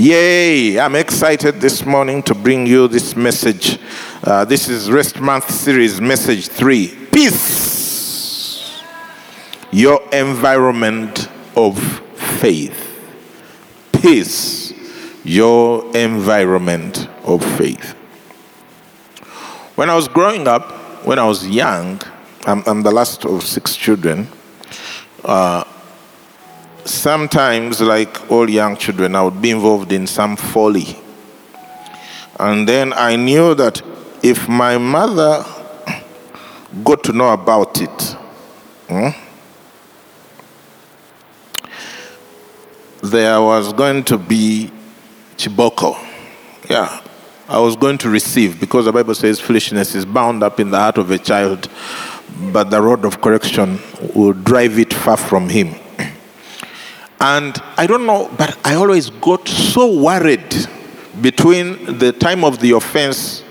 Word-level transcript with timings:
Yay! 0.00 0.78
I'm 0.78 0.94
excited 0.94 1.60
this 1.60 1.84
morning 1.84 2.22
to 2.22 2.32
bring 2.32 2.68
you 2.68 2.86
this 2.86 3.16
message. 3.16 3.80
Uh, 4.22 4.44
this 4.44 4.68
is 4.68 4.92
Rest 4.92 5.18
Month 5.18 5.50
Series, 5.50 6.00
Message 6.00 6.46
3 6.46 7.08
Peace. 7.10 8.80
Your 9.72 10.00
environment 10.12 11.28
of 11.56 11.82
faith. 12.14 12.78
Peace. 13.90 14.72
Your 15.24 15.84
environment 15.96 17.08
of 17.24 17.42
faith. 17.58 17.90
When 19.74 19.90
I 19.90 19.96
was 19.96 20.06
growing 20.06 20.46
up, 20.46 20.70
when 21.04 21.18
I 21.18 21.26
was 21.26 21.44
young, 21.44 22.00
I'm, 22.46 22.62
I'm 22.68 22.82
the 22.84 22.92
last 22.92 23.24
of 23.24 23.42
six 23.42 23.74
children. 23.74 24.28
Uh, 25.24 25.64
sometimes, 26.88 27.80
like 27.80 28.30
all 28.30 28.48
young 28.48 28.76
children, 28.76 29.14
I 29.14 29.22
would 29.22 29.40
be 29.40 29.50
involved 29.50 29.92
in 29.92 30.06
some 30.06 30.36
folly. 30.36 30.98
And 32.38 32.68
then 32.68 32.92
I 32.92 33.16
knew 33.16 33.54
that 33.54 33.82
if 34.22 34.48
my 34.48 34.78
mother 34.78 35.44
got 36.84 37.04
to 37.04 37.12
know 37.12 37.32
about 37.32 37.80
it, 37.80 38.02
hmm, 38.88 39.08
there 43.02 43.40
was 43.40 43.72
going 43.72 44.04
to 44.04 44.18
be 44.18 44.70
chiboko. 45.36 45.96
Yeah. 46.68 47.02
I 47.48 47.58
was 47.60 47.76
going 47.76 47.96
to 47.98 48.10
receive 48.10 48.60
because 48.60 48.84
the 48.84 48.92
Bible 48.92 49.14
says 49.14 49.40
foolishness 49.40 49.94
is 49.94 50.04
bound 50.04 50.42
up 50.42 50.60
in 50.60 50.70
the 50.70 50.76
heart 50.76 50.98
of 50.98 51.10
a 51.10 51.16
child, 51.16 51.70
but 52.52 52.64
the 52.64 52.80
rod 52.82 53.06
of 53.06 53.22
correction 53.22 53.80
will 54.14 54.34
drive 54.34 54.78
it 54.78 54.92
far 54.92 55.16
from 55.16 55.48
him. 55.48 55.74
And 57.20 57.60
I 57.76 57.86
don't 57.86 58.06
know, 58.06 58.30
but 58.38 58.56
I 58.64 58.74
always 58.74 59.10
got 59.10 59.48
so 59.48 60.00
worried 60.00 60.54
between 61.20 61.98
the 61.98 62.12
time 62.12 62.44
of 62.44 62.60
the 62.60 62.72
offense 62.72 63.42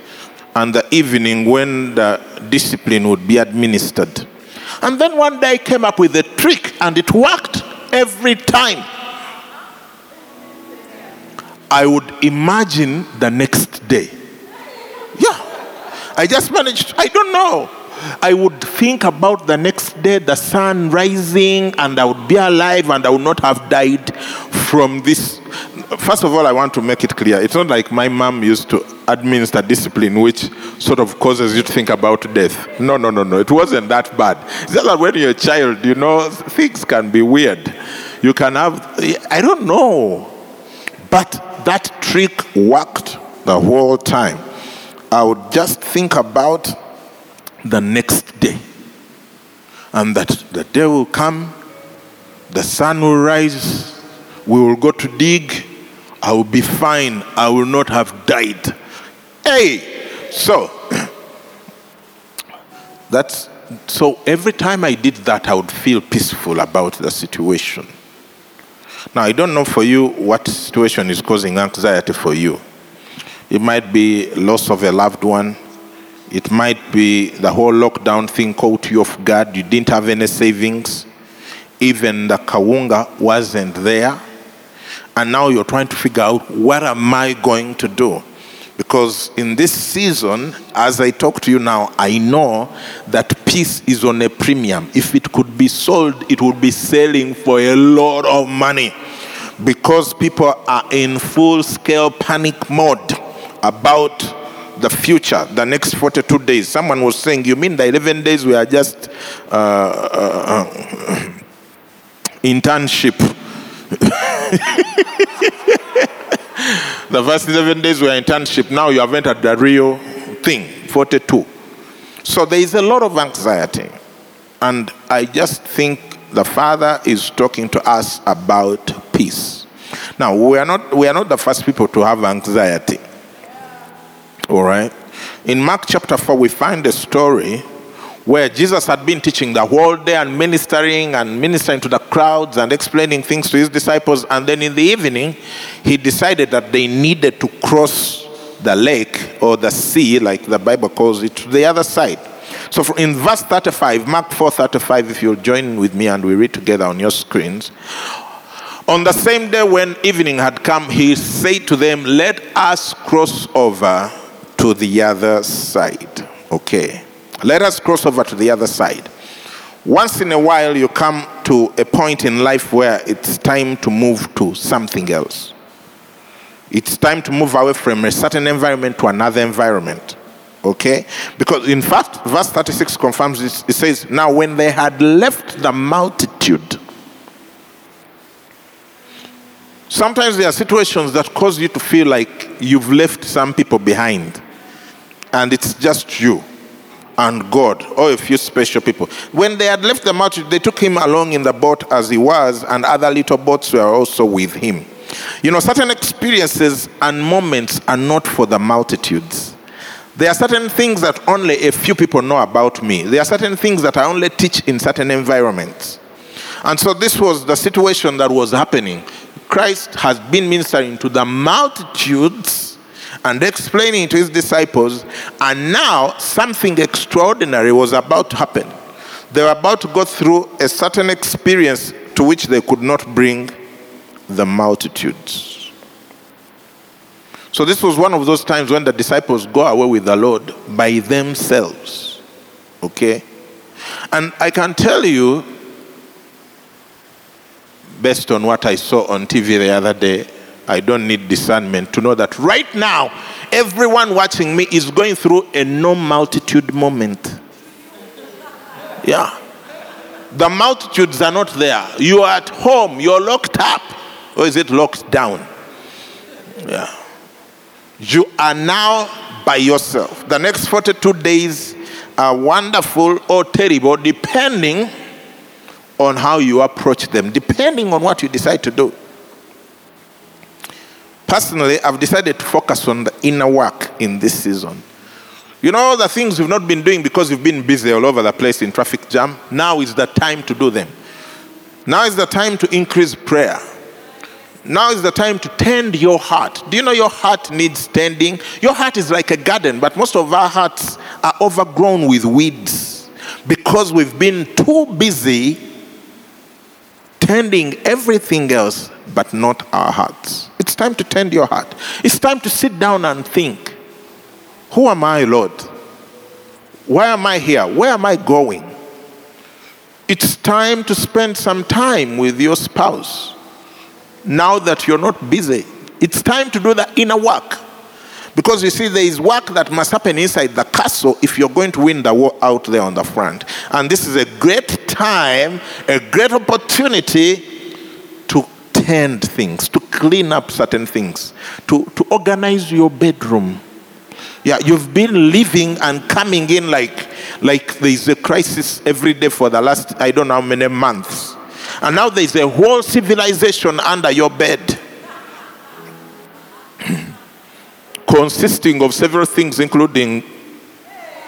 and 0.55 0.73
the 0.73 0.87
evening 0.91 1.45
when 1.45 1.95
the 1.95 2.21
discipline 2.49 3.09
would 3.09 3.27
be 3.27 3.37
administered. 3.37 4.25
And 4.81 4.99
then 4.99 5.17
one 5.17 5.39
day 5.39 5.51
I 5.51 5.57
came 5.57 5.83
up 5.83 5.99
with 5.99 6.15
a 6.15 6.23
trick, 6.23 6.73
and 6.79 6.97
it 6.97 7.11
worked 7.11 7.61
every 7.91 8.35
time. 8.35 8.83
I 11.69 11.85
would 11.85 12.23
imagine 12.23 13.05
the 13.19 13.29
next 13.29 13.85
day. 13.87 14.09
Yeah. 15.19 15.43
I 16.15 16.25
just 16.25 16.51
managed, 16.51 16.93
I 16.97 17.07
don't 17.07 17.33
know. 17.33 17.69
I 18.21 18.33
would 18.33 18.61
think 18.61 19.03
about 19.03 19.47
the 19.47 19.57
next 19.57 20.01
day, 20.01 20.19
the 20.19 20.35
sun 20.35 20.89
rising, 20.89 21.73
and 21.77 21.99
I 21.99 22.05
would 22.05 22.27
be 22.27 22.35
alive 22.35 22.89
and 22.89 23.05
I 23.05 23.09
would 23.09 23.21
not 23.21 23.39
have 23.41 23.69
died 23.69 24.15
from 24.17 25.01
this. 25.01 25.39
First 25.97 26.23
of 26.23 26.33
all, 26.33 26.45
I 26.45 26.51
want 26.51 26.73
to 26.73 26.81
make 26.81 27.03
it 27.03 27.15
clear 27.15 27.39
it's 27.41 27.55
not 27.55 27.67
like 27.67 27.91
my 27.91 28.09
mom 28.09 28.43
used 28.43 28.69
to 28.69 28.85
administer 29.07 29.61
discipline, 29.61 30.19
which 30.19 30.49
sort 30.79 30.99
of 30.99 31.17
causes 31.19 31.55
you 31.55 31.63
to 31.63 31.71
think 31.71 31.89
about 31.89 32.33
death. 32.33 32.79
No, 32.79 32.97
no, 32.97 33.09
no, 33.09 33.23
no. 33.23 33.39
It 33.39 33.49
wasn't 33.49 33.87
that 33.89 34.15
bad. 34.17 34.37
It's 34.63 34.73
just 34.73 34.85
that 34.85 34.99
when 34.99 35.15
you're 35.15 35.29
a 35.29 35.33
child, 35.33 35.85
you 35.85 35.95
know, 35.95 36.29
things 36.29 36.83
can 36.83 37.09
be 37.09 37.21
weird. 37.21 37.73
You 38.21 38.33
can 38.33 38.55
have, 38.55 38.99
I 39.31 39.41
don't 39.41 39.65
know. 39.65 40.31
But 41.09 41.31
that 41.65 42.01
trick 42.01 42.43
worked 42.55 43.17
the 43.45 43.59
whole 43.59 43.97
time. 43.97 44.37
I 45.11 45.23
would 45.23 45.51
just 45.51 45.81
think 45.81 46.15
about 46.17 46.67
the 47.69 47.81
next 47.81 48.39
day. 48.39 48.57
And 49.93 50.15
that 50.15 50.29
the 50.51 50.63
day 50.65 50.85
will 50.85 51.05
come, 51.05 51.53
the 52.51 52.63
sun 52.63 53.01
will 53.01 53.17
rise, 53.17 54.01
we 54.45 54.59
will 54.59 54.75
go 54.75 54.91
to 54.91 55.17
dig, 55.17 55.65
I 56.21 56.31
will 56.31 56.43
be 56.43 56.61
fine, 56.61 57.23
I 57.35 57.49
will 57.49 57.65
not 57.65 57.89
have 57.89 58.25
died. 58.25 58.75
Hey! 59.43 60.29
So, 60.31 60.69
that's 63.09 63.49
so 63.87 64.19
every 64.25 64.53
time 64.53 64.83
I 64.83 64.93
did 64.93 65.15
that, 65.25 65.47
I 65.47 65.53
would 65.53 65.71
feel 65.71 66.01
peaceful 66.01 66.59
about 66.59 66.93
the 66.93 67.11
situation. 67.11 67.87
Now, 69.13 69.23
I 69.23 69.31
don't 69.31 69.53
know 69.53 69.65
for 69.65 69.83
you 69.83 70.07
what 70.09 70.47
situation 70.47 71.09
is 71.09 71.21
causing 71.21 71.57
anxiety 71.57 72.13
for 72.13 72.33
you. 72.33 72.59
It 73.49 73.61
might 73.61 73.91
be 73.93 74.33
loss 74.35 74.69
of 74.69 74.83
a 74.83 74.91
loved 74.91 75.23
one, 75.23 75.55
it 76.31 76.51
might 76.51 76.91
be 76.91 77.29
the 77.29 77.51
whole 77.51 77.73
lockdown 77.73 78.29
thing 78.29 78.53
caught 78.53 78.91
you 78.91 79.01
off 79.01 79.23
guard. 79.23 79.55
You 79.55 79.63
didn't 79.63 79.89
have 79.89 80.09
any 80.09 80.27
savings. 80.27 81.05
Even 81.79 82.27
the 82.27 82.37
kawunga 82.37 83.19
wasn't 83.19 83.75
there. 83.75 84.19
And 85.15 85.31
now 85.31 85.47
you're 85.47 85.63
trying 85.63 85.87
to 85.87 85.95
figure 85.95 86.23
out 86.23 86.51
what 86.51 86.83
am 86.83 87.13
I 87.13 87.33
going 87.33 87.75
to 87.75 87.87
do? 87.87 88.21
Because 88.77 89.31
in 89.37 89.55
this 89.55 89.71
season, 89.71 90.53
as 90.75 91.01
I 91.01 91.09
talk 91.09 91.41
to 91.41 91.51
you 91.51 91.57
now, 91.57 91.91
I 91.97 92.19
know 92.19 92.69
that 93.07 93.43
peace 93.45 93.81
is 93.87 94.05
on 94.05 94.21
a 94.21 94.29
premium. 94.29 94.91
If 94.93 95.15
it 95.15 95.31
could 95.31 95.57
be 95.57 95.67
sold, 95.67 96.31
it 96.31 96.41
would 96.41 96.61
be 96.61 96.69
selling 96.69 97.33
for 97.33 97.59
a 97.59 97.75
lot 97.75 98.25
of 98.25 98.47
money. 98.47 98.93
Because 99.63 100.13
people 100.13 100.53
are 100.67 100.83
in 100.91 101.17
full 101.17 101.63
scale 101.63 102.11
panic 102.11 102.69
mode 102.69 103.13
about 103.63 104.21
the 104.79 104.89
future, 104.89 105.45
the 105.45 105.65
next 105.65 105.95
42 105.95 106.39
days. 106.39 106.67
Someone 106.67 107.01
was 107.01 107.17
saying, 107.17 107.45
You 107.45 107.55
mean 107.55 107.75
the 107.75 107.85
11 107.85 108.23
days 108.23 108.45
we 108.45 108.55
are 108.55 108.65
just 108.65 109.09
uh, 109.51 109.55
uh, 109.55 110.67
uh, 110.67 111.31
internship? 112.43 113.17
the 117.09 117.23
first 117.23 117.49
11 117.49 117.81
days 117.81 118.01
were 118.01 118.09
internship. 118.09 118.71
Now 118.71 118.89
you 118.89 118.99
have 118.99 119.13
entered 119.13 119.41
the 119.41 119.55
real 119.57 119.97
thing, 120.43 120.87
42. 120.87 121.45
So 122.23 122.45
there 122.45 122.59
is 122.59 122.73
a 122.73 122.81
lot 122.81 123.03
of 123.03 123.17
anxiety. 123.17 123.89
And 124.61 124.91
I 125.09 125.25
just 125.25 125.61
think 125.61 125.99
the 126.31 126.43
Father 126.43 126.99
is 127.05 127.29
talking 127.29 127.69
to 127.69 127.89
us 127.89 128.19
about 128.25 129.13
peace. 129.13 129.65
Now, 130.19 130.35
we 130.35 130.57
are 130.57 130.65
not, 130.65 130.95
we 130.95 131.07
are 131.07 131.13
not 131.13 131.29
the 131.29 131.37
first 131.37 131.65
people 131.65 131.87
to 131.89 132.01
have 132.01 132.23
anxiety. 132.23 132.99
All 134.49 134.63
right. 134.63 134.93
In 135.43 135.61
Mark 135.61 135.83
chapter 135.87 136.15
4, 136.15 136.37
we 136.37 136.47
find 136.47 136.85
a 136.87 136.91
story 136.93 137.57
where 138.23 138.47
Jesus 138.47 138.85
had 138.87 139.05
been 139.05 139.19
teaching 139.19 139.51
the 139.51 139.65
whole 139.65 139.97
day 139.97 140.15
and 140.15 140.37
ministering 140.37 141.15
and 141.15 141.39
ministering 141.39 141.81
to 141.81 141.89
the 141.89 141.99
crowds 141.99 142.55
and 142.55 142.71
explaining 142.71 143.23
things 143.23 143.49
to 143.49 143.57
his 143.57 143.67
disciples. 143.67 144.23
And 144.29 144.47
then 144.47 144.61
in 144.61 144.73
the 144.73 144.83
evening, 144.83 145.35
he 145.83 145.97
decided 145.97 146.51
that 146.51 146.71
they 146.71 146.87
needed 146.87 147.41
to 147.41 147.49
cross 147.61 148.25
the 148.61 148.73
lake 148.73 149.37
or 149.41 149.57
the 149.57 149.69
sea, 149.69 150.19
like 150.19 150.45
the 150.45 150.59
Bible 150.59 150.89
calls 150.89 151.23
it, 151.23 151.35
to 151.37 151.49
the 151.49 151.65
other 151.65 151.83
side. 151.83 152.19
So 152.69 152.83
in 152.95 153.15
verse 153.15 153.41
35, 153.43 154.07
Mark 154.07 154.31
4 154.31 154.51
35, 154.51 155.11
if 155.11 155.21
you'll 155.21 155.35
join 155.35 155.77
with 155.77 155.93
me 155.93 156.07
and 156.07 156.23
we 156.23 156.35
read 156.35 156.53
together 156.53 156.85
on 156.85 157.01
your 157.01 157.11
screens. 157.11 157.71
On 158.87 159.03
the 159.03 159.11
same 159.11 159.51
day 159.51 159.63
when 159.63 159.97
evening 160.03 160.37
had 160.37 160.63
come, 160.63 160.89
he 160.89 161.15
said 161.15 161.67
to 161.67 161.75
them, 161.75 162.05
Let 162.05 162.41
us 162.55 162.93
cross 162.93 163.45
over 163.53 164.09
to 164.57 164.73
the 164.73 165.01
other 165.01 165.43
side. 165.43 166.27
Okay. 166.51 167.03
Let 167.43 167.61
us 167.61 167.79
cross 167.79 168.05
over 168.05 168.23
to 168.23 168.35
the 168.35 168.49
other 168.49 168.67
side. 168.67 169.09
Once 169.85 170.19
in 170.21 170.31
a 170.31 170.39
while, 170.39 170.75
you 170.75 170.87
come 170.87 171.25
to 171.43 171.73
a 171.77 171.85
point 171.85 172.25
in 172.25 172.43
life 172.43 172.73
where 172.73 173.01
it's 173.07 173.37
time 173.37 173.77
to 173.77 173.89
move 173.89 174.33
to 174.35 174.53
something 174.53 175.09
else. 175.11 175.53
It's 176.71 176.97
time 176.97 177.21
to 177.21 177.31
move 177.31 177.55
away 177.55 177.73
from 177.73 178.03
a 178.03 178.11
certain 178.11 178.47
environment 178.47 178.97
to 178.99 179.07
another 179.07 179.41
environment. 179.41 180.17
Okay? 180.65 181.05
Because 181.37 181.69
in 181.69 181.81
fact, 181.81 182.25
verse 182.25 182.49
36 182.49 182.97
confirms 182.97 183.39
this. 183.39 183.63
It 183.67 183.73
says, 183.73 184.09
Now 184.09 184.33
when 184.33 184.57
they 184.57 184.71
had 184.71 185.01
left 185.01 185.59
the 185.59 185.71
multitude, 185.71 186.77
sometimes 189.87 190.35
there 190.35 190.49
are 190.49 190.51
situations 190.51 191.13
that 191.13 191.33
cause 191.33 191.59
you 191.59 191.69
to 191.69 191.79
feel 191.79 192.07
like 192.07 192.49
you've 192.59 192.91
left 192.91 193.23
some 193.23 193.53
people 193.53 193.79
behind 193.79 194.41
and 195.33 195.53
it's 195.53 195.73
just 195.75 196.19
you 196.19 196.43
and 197.17 197.49
God, 197.51 197.83
or 197.97 198.11
a 198.11 198.17
few 198.17 198.37
special 198.37 198.81
people. 198.81 199.07
When 199.31 199.57
they 199.57 199.65
had 199.65 199.83
left 199.83 200.03
the 200.03 200.13
multitude, 200.13 200.51
they 200.51 200.59
took 200.59 200.79
him 200.79 200.97
along 200.97 201.33
in 201.33 201.43
the 201.43 201.53
boat 201.53 201.91
as 201.91 202.09
he 202.09 202.17
was, 202.17 202.63
and 202.63 202.85
other 202.85 203.09
little 203.09 203.37
boats 203.37 203.73
were 203.73 203.81
also 203.81 204.23
with 204.23 204.53
him. 204.53 204.85
You 205.41 205.51
know, 205.51 205.59
certain 205.59 205.89
experiences 205.89 206.89
and 207.01 207.21
moments 207.21 207.81
are 207.87 207.97
not 207.97 208.27
for 208.27 208.45
the 208.45 208.59
multitudes, 208.59 209.55
There 210.17 210.31
are 210.31 210.33
certain 210.33 210.67
things 210.67 211.01
that 211.01 211.27
only 211.27 211.67
a 211.67 211.71
few 211.71 211.93
people 211.93 212.23
know 212.23 212.37
about 212.37 212.81
me. 212.81 213.03
There 213.03 213.21
are 213.21 213.25
certain 213.25 213.55
things 213.55 213.83
that 213.83 213.97
I 213.97 214.05
only 214.05 214.29
teach 214.29 214.61
in 214.67 214.79
certain 214.79 215.11
environments. 215.11 215.99
And 216.63 216.79
so 216.79 216.95
this 216.95 217.19
was 217.19 217.45
the 217.45 217.55
situation 217.55 218.17
that 218.17 218.31
was 218.31 218.51
happening. 218.51 219.03
Christ 219.47 219.93
has 219.93 220.19
been 220.19 220.49
ministering 220.49 220.97
to 220.99 221.09
the 221.09 221.23
multitudes 221.23 222.76
and 223.23 223.41
explaining 223.43 224.09
to 224.09 224.17
his 224.17 224.29
disciples, 224.29 225.05
and 225.41 225.71
now 225.71 226.17
something 226.17 226.77
extraordinary 226.77 227.71
was 227.71 227.93
about 227.93 228.29
to 228.31 228.35
happen. 228.35 228.67
They 229.31 229.43
were 229.43 229.51
about 229.51 229.81
to 229.81 229.87
go 229.87 230.05
through 230.05 230.49
a 230.59 230.69
certain 230.69 231.09
experience 231.09 231.93
to 232.15 232.23
which 232.23 232.45
they 232.45 232.61
could 232.61 232.81
not 232.81 233.05
bring 233.13 233.49
the 234.29 234.45
multitudes. 234.45 235.71
So, 237.51 237.65
this 237.65 237.81
was 237.81 237.97
one 237.97 238.13
of 238.13 238.25
those 238.25 238.43
times 238.43 238.69
when 238.69 238.83
the 238.83 238.93
disciples 238.93 239.47
go 239.47 239.65
away 239.65 239.87
with 239.87 240.05
the 240.05 240.15
Lord 240.15 240.53
by 240.69 240.99
themselves. 240.99 242.21
Okay? 242.83 243.23
And 244.11 244.31
I 244.39 244.51
can 244.51 244.73
tell 244.73 245.03
you, 245.03 245.43
based 248.01 248.31
on 248.31 248.43
what 248.43 248.65
I 248.65 248.75
saw 248.75 249.07
on 249.07 249.25
TV 249.25 249.57
the 249.57 249.69
other 249.69 249.93
day, 249.93 250.27
I 250.67 250.81
don't 250.81 251.07
need 251.07 251.29
discernment 251.29 251.93
to 251.93 252.01
know 252.01 252.13
that 252.15 252.37
right 252.37 252.73
now, 252.75 253.11
everyone 253.51 254.13
watching 254.13 254.55
me 254.55 254.67
is 254.71 254.91
going 254.91 255.15
through 255.15 255.47
a 255.53 255.63
no 255.63 255.95
multitude 255.95 256.73
moment. 256.73 257.39
Yeah. 259.05 259.39
The 260.33 260.49
multitudes 260.49 261.21
are 261.21 261.31
not 261.31 261.49
there. 261.51 261.87
You 261.97 262.23
are 262.23 262.37
at 262.37 262.49
home, 262.49 262.99
you're 262.99 263.21
locked 263.21 263.57
up. 263.59 263.81
Or 264.35 264.45
is 264.45 264.55
it 264.55 264.69
locked 264.69 265.09
down? 265.09 265.45
Yeah. 266.67 266.93
You 267.99 268.25
are 268.37 268.53
now 268.53 269.09
by 269.45 269.55
yourself. 269.55 270.27
The 270.27 270.37
next 270.37 270.67
42 270.67 271.13
days 271.13 271.75
are 272.17 272.35
wonderful 272.35 273.19
or 273.29 273.45
terrible 273.45 273.95
depending 273.95 274.89
on 275.97 276.15
how 276.15 276.39
you 276.39 276.61
approach 276.61 277.07
them, 277.07 277.31
depending 277.31 277.93
on 277.93 278.01
what 278.01 278.21
you 278.21 278.29
decide 278.29 278.61
to 278.63 278.71
do. 278.71 278.93
Personally, 281.27 281.79
I've 281.81 281.99
decided 281.99 282.39
to 282.39 282.45
focus 282.45 282.87
on 282.87 283.03
the 283.03 283.13
inner 283.21 283.47
work 283.47 283.91
in 283.99 284.17
this 284.17 284.43
season. 284.43 284.81
You 285.61 285.71
know, 285.71 285.97
the 285.97 286.07
things 286.07 286.39
we've 286.39 286.47
not 286.47 286.67
been 286.67 286.81
doing 286.81 287.03
because 287.03 287.29
we've 287.29 287.43
been 287.43 287.65
busy 287.65 287.91
all 287.91 288.05
over 288.05 288.21
the 288.21 288.31
place 288.31 288.61
in 288.61 288.71
traffic 288.71 289.09
jam, 289.09 289.37
now 289.51 289.81
is 289.81 289.93
the 289.93 290.05
time 290.05 290.41
to 290.43 290.53
do 290.53 290.69
them. 290.69 290.87
Now 291.85 292.05
is 292.05 292.15
the 292.15 292.25
time 292.25 292.57
to 292.59 292.75
increase 292.75 293.13
prayer. 293.13 293.59
Now 294.63 294.91
is 294.91 295.01
the 295.01 295.11
time 295.11 295.39
to 295.39 295.49
tend 295.49 295.99
your 295.99 296.19
heart. 296.19 296.63
Do 296.69 296.77
you 296.77 296.83
know 296.83 296.91
your 296.91 297.09
heart 297.09 297.51
needs 297.51 297.87
tending? 297.87 298.39
Your 298.61 298.73
heart 298.73 298.97
is 298.97 299.09
like 299.09 299.31
a 299.31 299.37
garden, 299.37 299.79
but 299.79 299.97
most 299.97 300.15
of 300.15 300.31
our 300.33 300.49
hearts 300.49 300.97
are 301.23 301.33
overgrown 301.41 302.07
with 302.07 302.23
weeds 302.25 303.09
because 303.47 303.91
we've 303.91 304.17
been 304.17 304.45
too 304.55 304.85
busy 304.97 305.57
tending 307.19 307.75
everything 307.85 308.51
else 308.51 308.89
but 309.13 309.33
not 309.33 309.65
our 309.73 309.91
hearts. 309.91 310.46
Time 310.77 310.93
to 310.95 311.03
tend 311.03 311.33
your 311.33 311.47
heart. 311.47 311.73
It's 312.03 312.19
time 312.19 312.39
to 312.41 312.49
sit 312.49 312.77
down 312.79 313.03
and 313.03 313.25
think 313.25 313.75
who 314.71 314.87
am 314.87 315.03
I, 315.03 315.23
Lord? 315.23 315.51
Why 316.85 317.07
am 317.07 317.25
I 317.25 317.39
here? 317.39 317.65
Where 317.65 317.91
am 317.91 318.05
I 318.05 318.15
going? 318.15 318.63
It's 320.07 320.35
time 320.37 320.83
to 320.85 320.95
spend 320.95 321.35
some 321.35 321.63
time 321.63 322.17
with 322.17 322.39
your 322.39 322.55
spouse 322.55 323.33
now 324.23 324.59
that 324.59 324.87
you're 324.87 324.97
not 324.97 325.29
busy. 325.29 325.65
It's 325.99 326.21
time 326.21 326.51
to 326.51 326.59
do 326.59 326.73
the 326.73 326.87
inner 326.95 327.17
work. 327.17 327.59
Because 328.35 328.63
you 328.63 328.69
see, 328.69 328.87
there 328.87 329.03
is 329.03 329.19
work 329.19 329.47
that 329.47 329.71
must 329.71 329.91
happen 329.91 330.19
inside 330.19 330.53
the 330.53 330.63
castle 330.63 331.17
if 331.23 331.39
you're 331.39 331.49
going 331.49 331.71
to 331.71 331.81
win 331.81 332.03
the 332.03 332.13
war 332.13 332.35
out 332.41 332.65
there 332.65 332.83
on 332.83 332.93
the 332.93 333.03
front. 333.03 333.45
And 333.71 333.89
this 333.89 334.05
is 334.05 334.15
a 334.15 334.25
great 334.37 334.87
time, 334.87 335.59
a 335.87 335.99
great 335.99 336.31
opportunity 336.31 337.56
tend 338.87 339.21
things, 339.21 339.67
to 339.67 339.79
clean 339.79 340.31
up 340.31 340.49
certain 340.49 340.85
things, 340.85 341.33
to, 341.67 341.83
to 341.95 342.05
organize 342.09 342.71
your 342.71 342.89
bedroom 342.89 343.59
yeah, 344.47 344.59
you've 344.63 344.93
been 344.93 345.29
living 345.29 345.77
and 345.81 346.07
coming 346.09 346.49
in 346.49 346.71
like, 346.71 347.09
like 347.41 347.77
there's 347.79 348.07
a 348.07 348.15
crisis 348.15 348.81
every 348.85 349.13
day 349.13 349.27
for 349.27 349.49
the 349.49 349.61
last, 349.61 349.99
I 349.99 350.11
don't 350.11 350.29
know 350.29 350.35
how 350.35 350.41
many 350.41 350.69
months. 350.69 351.35
And 351.81 351.97
now 351.97 352.09
there's 352.09 352.33
a 352.37 352.47
whole 352.47 352.81
civilization 352.81 353.81
under 353.81 354.09
your 354.09 354.29
bed, 354.29 354.79
consisting 358.09 358.81
of 358.81 358.93
several 358.93 359.25
things, 359.25 359.59
including 359.59 360.23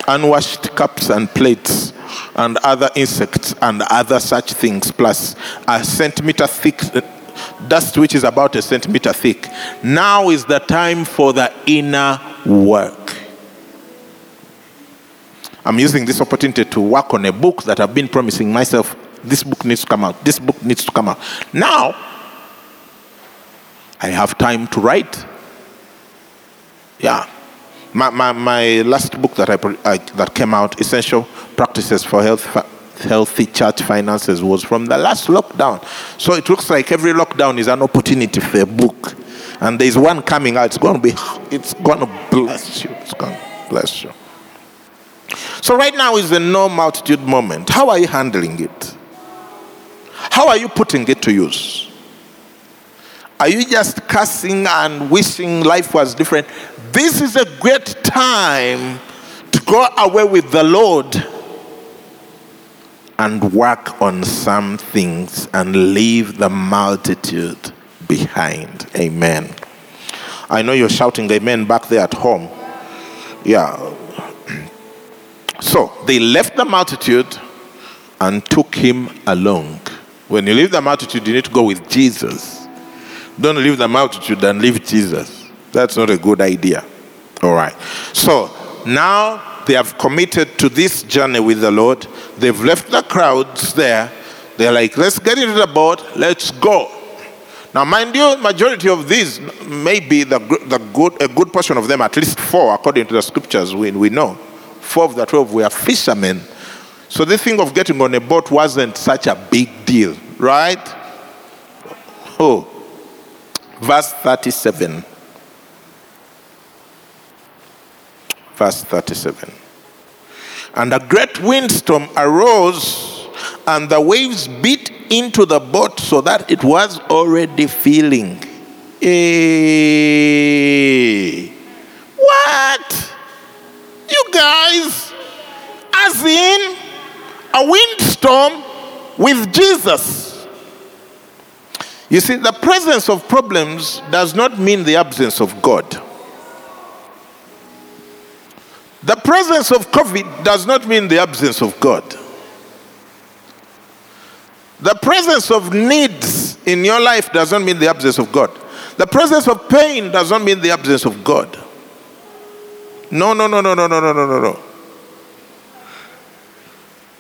unwashed 0.07 0.73
cups 0.77 1.09
and 1.09 1.29
plates 1.29 1.91
and 2.35 2.57
other 2.59 2.89
insects 2.95 3.53
and 3.61 3.81
other 3.89 4.21
such 4.21 4.53
things, 4.53 4.93
plus 4.93 5.35
a 5.67 5.83
centimeter 5.83 6.47
thick 6.47 6.79
dust 7.67 7.97
which 7.97 8.15
is 8.15 8.23
about 8.23 8.55
a 8.55 8.61
centimeter 8.61 9.13
thick. 9.13 9.47
Now 9.83 10.29
is 10.29 10.45
the 10.45 10.59
time 10.59 11.05
for 11.05 11.33
the 11.33 11.53
inner 11.65 12.19
work. 12.45 13.17
I'm 15.65 15.77
using 15.77 16.05
this 16.05 16.21
opportunity 16.21 16.65
to 16.65 16.79
work 16.79 17.13
on 17.13 17.25
a 17.25 17.31
book 17.31 17.63
that 17.63 17.79
I've 17.79 17.93
been 17.93 18.07
promising 18.07 18.51
myself 18.51 18.95
this 19.23 19.43
book 19.43 19.65
needs 19.65 19.81
to 19.81 19.87
come 19.87 20.03
out. 20.03 20.23
This 20.23 20.39
book 20.39 20.61
needs 20.63 20.85
to 20.85 20.91
come 20.91 21.09
out. 21.09 21.19
Now, 21.53 21.95
I 24.01 24.07
have 24.07 24.37
time 24.37 24.67
to 24.67 24.79
write. 24.79 25.25
Yeah. 26.99 27.29
My, 27.93 28.09
my, 28.09 28.31
my 28.31 28.81
last 28.83 29.19
book 29.21 29.35
that, 29.35 29.49
I, 29.49 29.57
I, 29.83 29.97
that 29.97 30.33
came 30.33 30.53
out, 30.53 30.79
Essential 30.79 31.27
Practices 31.55 32.03
for 32.03 32.21
Health, 32.21 32.55
Healthy 33.03 33.47
Church 33.47 33.81
Finances, 33.81 34.43
was 34.43 34.63
from 34.63 34.85
the 34.85 34.97
last 34.97 35.27
lockdown. 35.27 35.83
So 36.19 36.33
it 36.33 36.49
looks 36.49 36.69
like 36.69 36.91
every 36.91 37.13
lockdown 37.13 37.59
is 37.59 37.67
an 37.67 37.81
opportunity 37.81 38.39
for 38.39 38.61
a 38.61 38.65
book. 38.65 39.15
And 39.61 39.79
there's 39.79 39.97
one 39.97 40.21
coming 40.21 40.57
out. 40.57 40.67
It's 40.67 40.77
going 40.77 40.95
to 40.95 41.01
be, 41.01 41.13
it's 41.55 41.73
going 41.75 41.99
to 41.99 42.27
bless 42.31 42.83
you. 42.83 42.91
It's 42.91 43.13
going 43.13 43.33
to 43.33 43.41
bless 43.69 44.03
you. 44.03 44.11
So, 45.61 45.75
right 45.75 45.93
now 45.93 46.15
is 46.15 46.29
the 46.29 46.39
no 46.39 46.69
multitude 46.69 47.21
moment. 47.21 47.69
How 47.69 47.89
are 47.89 47.99
you 47.99 48.07
handling 48.07 48.59
it? 48.63 48.97
How 50.11 50.47
are 50.47 50.57
you 50.57 50.69
putting 50.69 51.07
it 51.07 51.21
to 51.23 51.31
use? 51.31 51.91
Are 53.39 53.47
you 53.47 53.63
just 53.65 54.07
cursing 54.07 54.65
and 54.67 55.09
wishing 55.09 55.63
life 55.63 55.93
was 55.93 56.15
different? 56.15 56.47
This 56.91 57.21
is 57.21 57.35
a 57.35 57.45
great 57.59 57.85
time 58.03 58.99
to 59.51 59.61
go 59.61 59.87
away 59.97 60.23
with 60.23 60.51
the 60.51 60.63
Lord 60.63 61.15
and 63.19 63.53
work 63.53 64.01
on 64.01 64.23
some 64.23 64.77
things 64.77 65.49
and 65.53 65.93
leave 65.93 66.37
the 66.37 66.49
multitude 66.49 67.73
behind. 68.07 68.89
Amen. 68.95 69.53
I 70.49 70.61
know 70.61 70.71
you're 70.71 70.89
shouting 70.89 71.29
amen 71.29 71.65
back 71.65 71.87
there 71.89 71.99
at 71.99 72.13
home. 72.13 72.49
Yeah. 73.43 73.77
So 75.59 75.91
they 76.07 76.19
left 76.19 76.55
the 76.55 76.63
multitude 76.63 77.37
and 78.21 78.43
took 78.45 78.73
him 78.73 79.09
along. 79.27 79.81
When 80.29 80.47
you 80.47 80.53
leave 80.53 80.71
the 80.71 80.81
multitude, 80.81 81.27
you 81.27 81.33
need 81.33 81.45
to 81.45 81.51
go 81.51 81.63
with 81.63 81.89
Jesus. 81.89 82.67
Don't 83.39 83.57
leave 83.57 83.77
the 83.77 83.87
multitude 83.87 84.43
and 84.45 84.61
leave 84.61 84.85
Jesus. 84.85 85.45
That's 85.73 85.97
not 85.97 86.09
a 86.09 86.17
good 86.17 86.39
idea. 86.39 86.85
All 87.43 87.53
right. 87.53 87.75
So 88.13 88.49
now 88.85 89.48
they 89.69 89.75
have 89.75 89.99
committed 89.99 90.57
to 90.57 90.67
this 90.67 91.03
journey 91.03 91.39
with 91.39 91.61
the 91.61 91.69
Lord. 91.69 92.07
They've 92.39 92.59
left 92.59 92.89
the 92.89 93.03
crowds 93.03 93.71
there. 93.75 94.11
They're 94.57 94.71
like, 94.71 94.97
let's 94.97 95.19
get 95.19 95.37
into 95.37 95.53
the 95.53 95.67
boat, 95.67 96.03
let's 96.15 96.49
go. 96.49 96.89
Now, 97.75 97.85
mind 97.85 98.15
you, 98.15 98.35
majority 98.37 98.89
of 98.89 99.07
these, 99.07 99.39
maybe 99.67 100.23
the, 100.23 100.39
the 100.39 100.79
good, 100.91 101.21
a 101.21 101.27
good 101.27 101.53
portion 101.53 101.77
of 101.77 101.87
them, 101.87 102.01
at 102.01 102.15
least 102.17 102.39
four, 102.39 102.73
according 102.73 103.05
to 103.05 103.13
the 103.13 103.21
scriptures, 103.21 103.75
we, 103.75 103.91
we 103.91 104.09
know, 104.09 104.33
four 104.81 105.05
of 105.05 105.13
the 105.13 105.23
12 105.23 105.53
were 105.53 105.69
fishermen. 105.69 106.41
So 107.07 107.23
the 107.23 107.37
thing 107.37 107.59
of 107.59 107.75
getting 107.75 108.01
on 108.01 108.15
a 108.15 108.19
boat 108.19 108.49
wasn't 108.49 108.97
such 108.97 109.27
a 109.27 109.35
big 109.51 109.85
deal, 109.85 110.17
right? 110.39 110.81
Oh, 112.39 112.67
verse 113.81 114.13
37. 114.13 115.05
Verse 118.59 118.83
37. 118.83 119.51
And 120.75 120.93
a 120.93 120.99
great 120.99 121.41
windstorm 121.41 122.09
arose, 122.17 123.29
and 123.65 123.89
the 123.89 124.01
waves 124.01 124.49
beat 124.49 124.91
into 125.09 125.45
the 125.45 125.61
boat 125.61 125.97
so 125.97 126.19
that 126.19 126.51
it 126.51 126.61
was 126.61 126.99
already 127.09 127.67
filling. 127.67 128.35
Hey. 128.99 130.27
Eh. 131.47 131.53
What? 132.17 133.13
You 134.09 134.25
guys, 134.33 135.13
as 135.95 136.21
in 136.25 136.75
a 137.53 137.65
windstorm 137.65 138.61
with 139.17 139.53
Jesus. 139.53 140.45
You 142.09 142.19
see, 142.19 142.35
the 142.35 142.51
presence 142.51 143.07
of 143.07 143.25
problems 143.29 144.01
does 144.11 144.35
not 144.35 144.59
mean 144.59 144.83
the 144.83 144.97
absence 144.97 145.39
of 145.39 145.61
God. 145.61 146.08
Presence 149.15 149.71
of 149.71 149.91
COVID 149.91 150.43
does 150.43 150.65
not 150.65 150.87
mean 150.87 151.07
the 151.07 151.19
absence 151.19 151.61
of 151.61 151.79
God. 151.79 152.03
The 154.81 154.95
presence 155.01 155.51
of 155.51 155.73
needs 155.73 156.57
in 156.65 156.85
your 156.85 157.01
life 157.01 157.31
does 157.31 157.51
not 157.51 157.61
mean 157.61 157.79
the 157.79 157.89
absence 157.89 158.17
of 158.17 158.31
God. 158.31 158.51
The 158.97 159.07
presence 159.07 159.47
of 159.47 159.67
pain 159.69 160.11
does 160.11 160.31
not 160.31 160.41
mean 160.41 160.61
the 160.61 160.71
absence 160.71 161.05
of 161.05 161.23
God. 161.23 161.57
No, 163.11 163.33
no, 163.33 163.47
no, 163.47 163.61
no, 163.61 163.73
no, 163.73 163.87
no, 163.87 163.99
no, 163.99 164.13
no, 164.13 164.25
no, 164.27 164.39
no. 164.39 164.59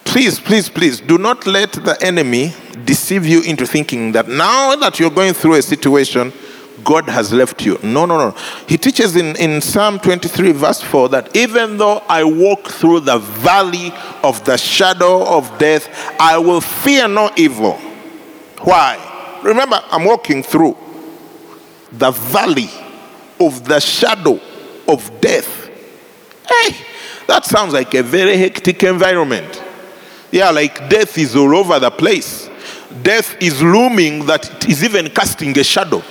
Please, 0.03 0.39
please, 0.39 0.69
please, 0.69 0.99
do 0.99 1.17
not 1.17 1.45
let 1.45 1.71
the 1.71 1.97
enemy 2.01 2.53
deceive 2.83 3.25
you 3.25 3.41
into 3.41 3.65
thinking 3.65 4.11
that 4.13 4.27
now 4.27 4.75
that 4.75 4.99
you're 4.99 5.11
going 5.11 5.33
through 5.33 5.53
a 5.55 5.61
situation, 5.61 6.33
God 6.83 7.07
has 7.09 7.31
left 7.33 7.65
you. 7.65 7.79
No, 7.83 8.05
no, 8.05 8.17
no. 8.17 8.31
He 8.67 8.77
teaches 8.77 9.15
in, 9.15 9.35
in 9.37 9.61
Psalm 9.61 9.99
23, 9.99 10.51
verse 10.51 10.81
4, 10.81 11.09
that 11.09 11.35
even 11.35 11.77
though 11.77 12.03
I 12.07 12.23
walk 12.23 12.67
through 12.67 13.01
the 13.01 13.17
valley 13.17 13.93
of 14.23 14.43
the 14.45 14.57
shadow 14.57 15.25
of 15.25 15.57
death, 15.57 15.87
I 16.19 16.37
will 16.37 16.61
fear 16.61 17.07
no 17.07 17.31
evil. 17.35 17.73
Why? 18.61 19.39
Remember, 19.43 19.81
I'm 19.89 20.05
walking 20.05 20.43
through 20.43 20.77
the 21.91 22.11
valley 22.11 22.69
of 23.39 23.63
the 23.65 23.79
shadow 23.79 24.39
of 24.87 25.21
death. 25.21 25.69
Hey, 26.47 26.75
that 27.27 27.45
sounds 27.45 27.73
like 27.73 27.93
a 27.93 28.03
very 28.03 28.37
hectic 28.37 28.83
environment. 28.83 29.63
Yeah, 30.31 30.51
like 30.51 30.89
death 30.89 31.17
is 31.17 31.35
all 31.35 31.55
over 31.55 31.79
the 31.79 31.91
place. 31.91 32.49
Death 33.01 33.41
is 33.41 33.61
looming 33.61 34.25
that 34.25 34.49
it 34.55 34.69
is 34.69 34.83
even 34.83 35.09
casting 35.09 35.57
a 35.57 35.63
shadow. 35.63 36.03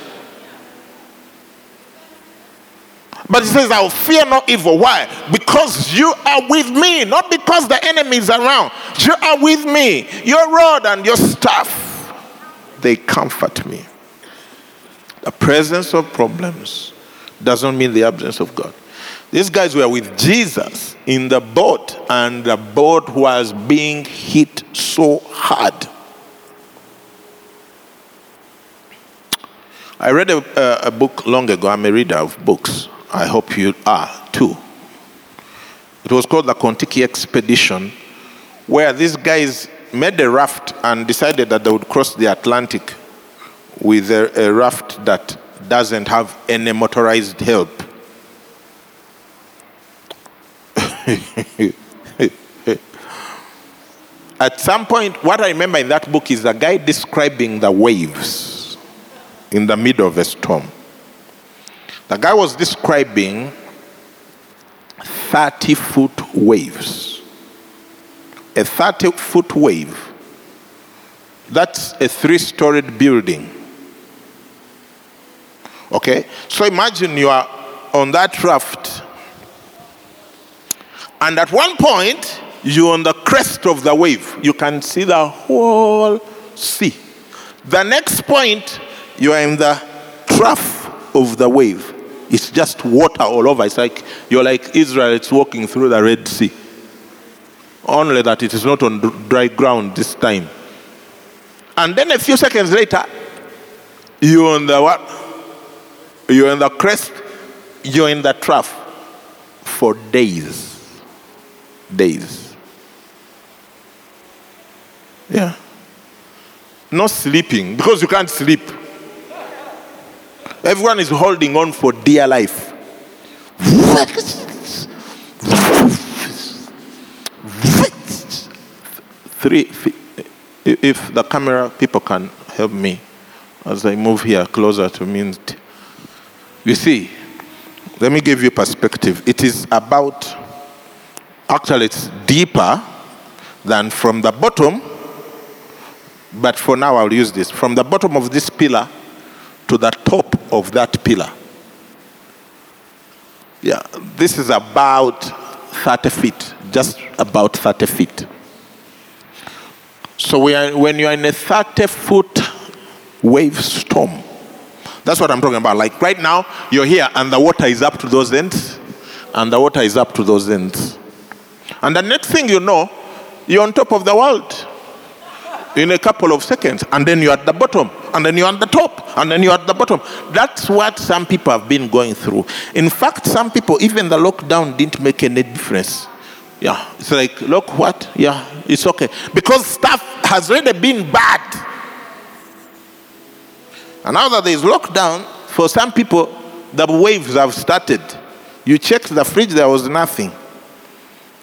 But 3.31 3.43
he 3.43 3.49
says, 3.49 3.71
I'll 3.71 3.91
fear 3.91 4.25
no 4.25 4.43
evil. 4.49 4.79
Why? 4.79 5.07
Because 5.31 5.93
you 5.93 6.13
are 6.25 6.49
with 6.49 6.71
me, 6.71 7.05
not 7.05 7.31
because 7.31 7.69
the 7.69 7.79
enemy 7.85 8.17
is 8.17 8.31
around. 8.31 8.73
You 9.01 9.15
are 9.23 9.43
with 9.43 9.67
me. 9.67 10.09
Your 10.25 10.51
rod 10.51 10.87
and 10.87 11.05
your 11.05 11.17
staff, 11.17 12.13
they 12.81 12.97
comfort 12.97 13.67
me. 13.67 13.85
The 15.23 15.33
presence 15.33 15.93
of 15.93 16.11
problems 16.13 16.95
doesn't 17.43 17.77
mean 17.77 17.93
the 17.93 18.05
absence 18.05 18.41
of 18.41 18.55
God. 18.55 18.73
These 19.31 19.51
guys 19.51 19.77
were 19.77 19.89
with 19.89 20.17
Jesus 20.17 20.97
in 21.05 21.29
the 21.29 21.41
boat, 21.41 21.99
and 22.09 22.43
the 22.43 22.57
boat 22.57 23.11
was 23.11 23.53
being 23.53 24.07
hit 24.07 24.65
so 24.73 25.19
hard. 25.27 25.87
I 30.01 30.13
read 30.13 30.31
a, 30.31 30.87
a, 30.87 30.91
book 30.91 31.27
long 31.27 31.51
ago. 31.51 31.69
I'm 31.69 31.85
a 31.85 31.93
reader 31.93 32.17
of 32.17 32.43
books. 32.45 32.89
I 33.13 33.27
hope 33.27 33.57
you 33.57 33.75
are 33.87 34.11
too. 34.33 34.57
It 36.05 36.13
was 36.13 36.27
called 36.27 36.47
the 36.47 36.55
Kon-Tiki 36.55 37.03
Expedition, 37.03 37.93
where 38.67 38.93
these 38.93 39.17
guys 39.17 39.69
made 39.93 40.21
a 40.21 40.29
raft 40.29 40.75
and 40.83 41.07
decided 41.07 41.49
that 41.51 41.65
they 41.65 41.71
would 41.71 41.89
cross 41.89 42.15
the 42.15 42.27
Atlantic 42.27 42.95
with 43.81 44.11
a, 44.11 44.49
a 44.49 44.53
raft 44.53 45.05
that 45.05 45.37
doesn't 45.69 46.09
have 46.09 46.37
any 46.49 46.73
motorized 46.73 47.41
help. 47.41 47.71
At 54.41 54.61
some 54.61 54.87
point, 54.87 55.23
what 55.25 55.41
I 55.41 55.49
remember 55.49 55.79
in 55.79 55.89
that 55.89 56.11
book 56.13 56.31
is 56.31 56.45
a 56.45 56.55
guy 56.55 56.77
describing 56.77 57.59
the 57.59 57.73
waves 57.73 58.77
in 59.51 59.67
the 59.67 59.77
middle 59.77 60.07
of 60.07 60.17
a 60.17 60.25
storm. 60.25 60.71
The 62.09 62.17
guy 62.17 62.33
was 62.33 62.57
describing 62.57 63.53
30 65.03 65.75
foot 65.75 66.35
waves. 66.35 67.21
A 68.57 68.65
30 68.65 69.13
foot 69.13 69.55
wave, 69.55 69.97
that's 71.51 71.93
a 72.01 72.09
three 72.09 72.39
storied 72.39 72.99
building. 72.99 73.49
Okay? 75.93 76.27
So 76.49 76.65
imagine 76.65 77.17
you 77.17 77.29
are 77.29 77.49
on 77.95 78.11
that 78.13 78.43
raft, 78.43 79.03
and 81.21 81.39
at 81.39 81.53
one 81.53 81.77
point, 81.77 82.43
you're 82.63 82.95
on 82.95 83.03
the 83.03 83.13
crest 83.13 83.67
of 83.67 83.85
the 83.85 83.95
wave. 83.95 84.37
You 84.43 84.53
can 84.53 84.83
see 84.83 85.05
the 85.05 85.29
whole 85.29 86.21
sea. 86.55 86.95
The 87.65 87.83
next 87.85 88.23
point, 88.23 88.81
you 89.19 89.33
are 89.33 89.41
in 89.41 89.57
the 89.57 89.81
trough 90.27 91.15
of 91.15 91.37
the 91.37 91.49
wave. 91.49 91.95
It's 92.31 92.51
just 92.51 92.85
water 92.85 93.23
all 93.23 93.49
over. 93.49 93.65
It's 93.65 93.79
like 93.79 94.05
you're 94.29 94.45
like 94.45 94.77
Israel, 94.77 95.13
it's 95.13 95.33
walking 95.33 95.67
through 95.67 95.89
the 95.89 96.03
Red 96.03 96.29
Sea. 96.29 96.53
Only 97.85 98.23
that 98.23 98.43
it 98.43 98.53
is 98.53 98.65
not 98.65 98.83
on 98.83 99.01
dry 99.29 99.49
ground 99.49 99.97
this 99.97 100.15
time. 100.15 100.49
And 101.77 101.97
then 101.97 102.11
a 102.11 102.19
few 102.19 102.37
seconds 102.37 102.73
later, 102.73 103.05
you're 104.21 104.57
on 104.57 104.67
the 104.67 104.83
what? 104.83 105.01
You're 106.29 106.51
in 106.51 106.59
the 106.59 106.69
crest, 106.69 107.13
you're 107.83 108.11
in 108.11 108.21
the 108.21 108.35
trough 108.35 108.75
for 109.63 109.95
days. 109.95 111.01
Days. 111.95 112.55
Yeah. 115.31 115.55
Not 116.91 117.11
sleeping 117.11 117.77
because 117.77 118.03
you 118.03 118.09
can't 118.09 118.29
sleep. 118.29 118.61
Everyone 120.65 120.99
is 120.99 121.09
holding 121.09 121.57
on 121.57 121.73
for 121.73 121.93
dear 121.93 122.27
life. 122.27 122.75
Three, 129.41 129.71
if 130.65 131.15
the 131.15 131.23
camera 131.23 131.71
people 131.71 132.01
can 132.01 132.29
help 132.49 132.73
me 132.73 133.01
as 133.65 133.87
I 133.87 133.95
move 133.95 134.23
here 134.23 134.45
closer 134.47 134.89
to 134.89 135.07
me. 135.07 135.33
You 136.65 136.75
see, 136.75 137.11
let 138.01 138.11
me 138.11 138.21
give 138.21 138.43
you 138.43 138.51
perspective. 138.51 139.23
It 139.29 139.45
is 139.45 139.67
about, 139.71 140.29
actually, 141.49 141.87
it's 141.87 142.09
deeper 142.27 142.83
than 143.65 143.91
from 143.91 144.23
the 144.23 144.33
bottom, 144.33 144.83
but 146.33 146.57
for 146.57 146.77
now 146.77 146.97
I'll 146.97 147.13
use 147.13 147.31
this. 147.31 147.51
From 147.51 147.75
the 147.75 147.85
bottom 147.85 148.17
of 148.17 148.31
this 148.31 148.51
pillar 148.51 148.89
to 149.69 149.79
the 149.79 149.91
top 149.91 150.38
of 150.53 150.73
that 150.73 151.03
pillar. 151.05 151.31
Yeah, 153.61 153.83
this 154.17 154.39
is 154.39 154.51
about 154.51 155.25
30 155.25 156.11
feet, 156.11 156.55
just 156.71 156.99
about 157.19 157.57
30 157.57 157.87
feet. 157.87 158.27
So 160.17 160.39
we 160.39 160.55
are, 160.55 160.77
when 160.77 160.99
you 160.99 161.07
are 161.07 161.13
in 161.13 161.25
a 161.25 161.33
30 161.33 161.87
foot 161.87 162.41
wave 163.23 163.59
storm, 163.63 164.23
that's 165.05 165.21
what 165.21 165.31
I'm 165.31 165.41
talking 165.41 165.57
about. 165.57 165.77
Like 165.77 166.01
right 166.03 166.19
now, 166.19 166.47
you're 166.71 166.87
here 166.87 167.09
and 167.15 167.33
the 167.33 167.41
water 167.41 167.67
is 167.67 167.83
up 167.83 167.99
to 167.99 168.09
those 168.09 168.33
ends, 168.33 168.79
and 169.35 169.53
the 169.53 169.61
water 169.61 169.81
is 169.81 169.97
up 169.97 170.15
to 170.15 170.25
those 170.25 170.49
ends. 170.49 170.99
And 171.83 171.95
the 171.95 172.03
next 172.03 172.31
thing 172.31 172.49
you 172.49 172.61
know, 172.61 172.91
you're 173.47 173.63
on 173.63 173.73
top 173.73 173.93
of 173.93 174.05
the 174.05 174.15
world 174.15 174.67
in 175.79 175.91
a 175.93 175.99
couple 175.99 176.33
of 176.33 176.43
seconds, 176.43 176.85
and 176.93 177.07
then 177.07 177.23
you're 177.23 177.33
at 177.33 177.47
the 177.47 177.53
bottom, 177.53 177.91
and 178.15 178.25
then 178.25 178.37
you're 178.37 178.49
at 178.49 178.61
the 178.61 178.67
top, 178.67 179.17
and 179.17 179.31
then 179.31 179.43
you're 179.43 179.53
at 179.53 179.67
the 179.67 179.75
bottom. 179.75 180.01
That's 180.33 180.69
what 180.69 180.99
some 180.99 181.27
people 181.27 181.53
have 181.53 181.69
been 181.69 181.89
going 181.89 182.15
through. 182.15 182.47
In 182.75 182.91
fact, 182.91 183.27
some 183.27 183.51
people, 183.51 183.79
even 183.81 184.09
the 184.09 184.19
lockdown 184.19 184.77
didn't 184.77 185.01
make 185.01 185.23
any 185.23 185.43
difference. 185.43 186.07
Yeah, 186.61 186.93
it's 186.99 187.13
like, 187.13 187.41
look, 187.43 187.79
what? 187.79 188.11
Yeah, 188.17 188.45
it's 188.67 188.87
okay. 188.87 189.09
Because 189.33 189.65
stuff 189.65 190.03
has 190.25 190.51
already 190.51 190.79
been 190.79 191.11
bad. 191.11 191.41
And 194.05 194.15
now 194.15 194.29
that 194.29 194.45
there's 194.45 194.63
lockdown, 194.63 195.25
for 195.49 195.69
some 195.69 195.93
people, 195.93 196.35
the 196.73 196.87
waves 196.87 197.35
have 197.35 197.55
started. 197.55 198.01
You 198.65 198.79
checked 198.79 199.09
the 199.09 199.25
fridge, 199.25 199.51
there 199.51 199.69
was 199.69 199.89
nothing. 199.89 200.33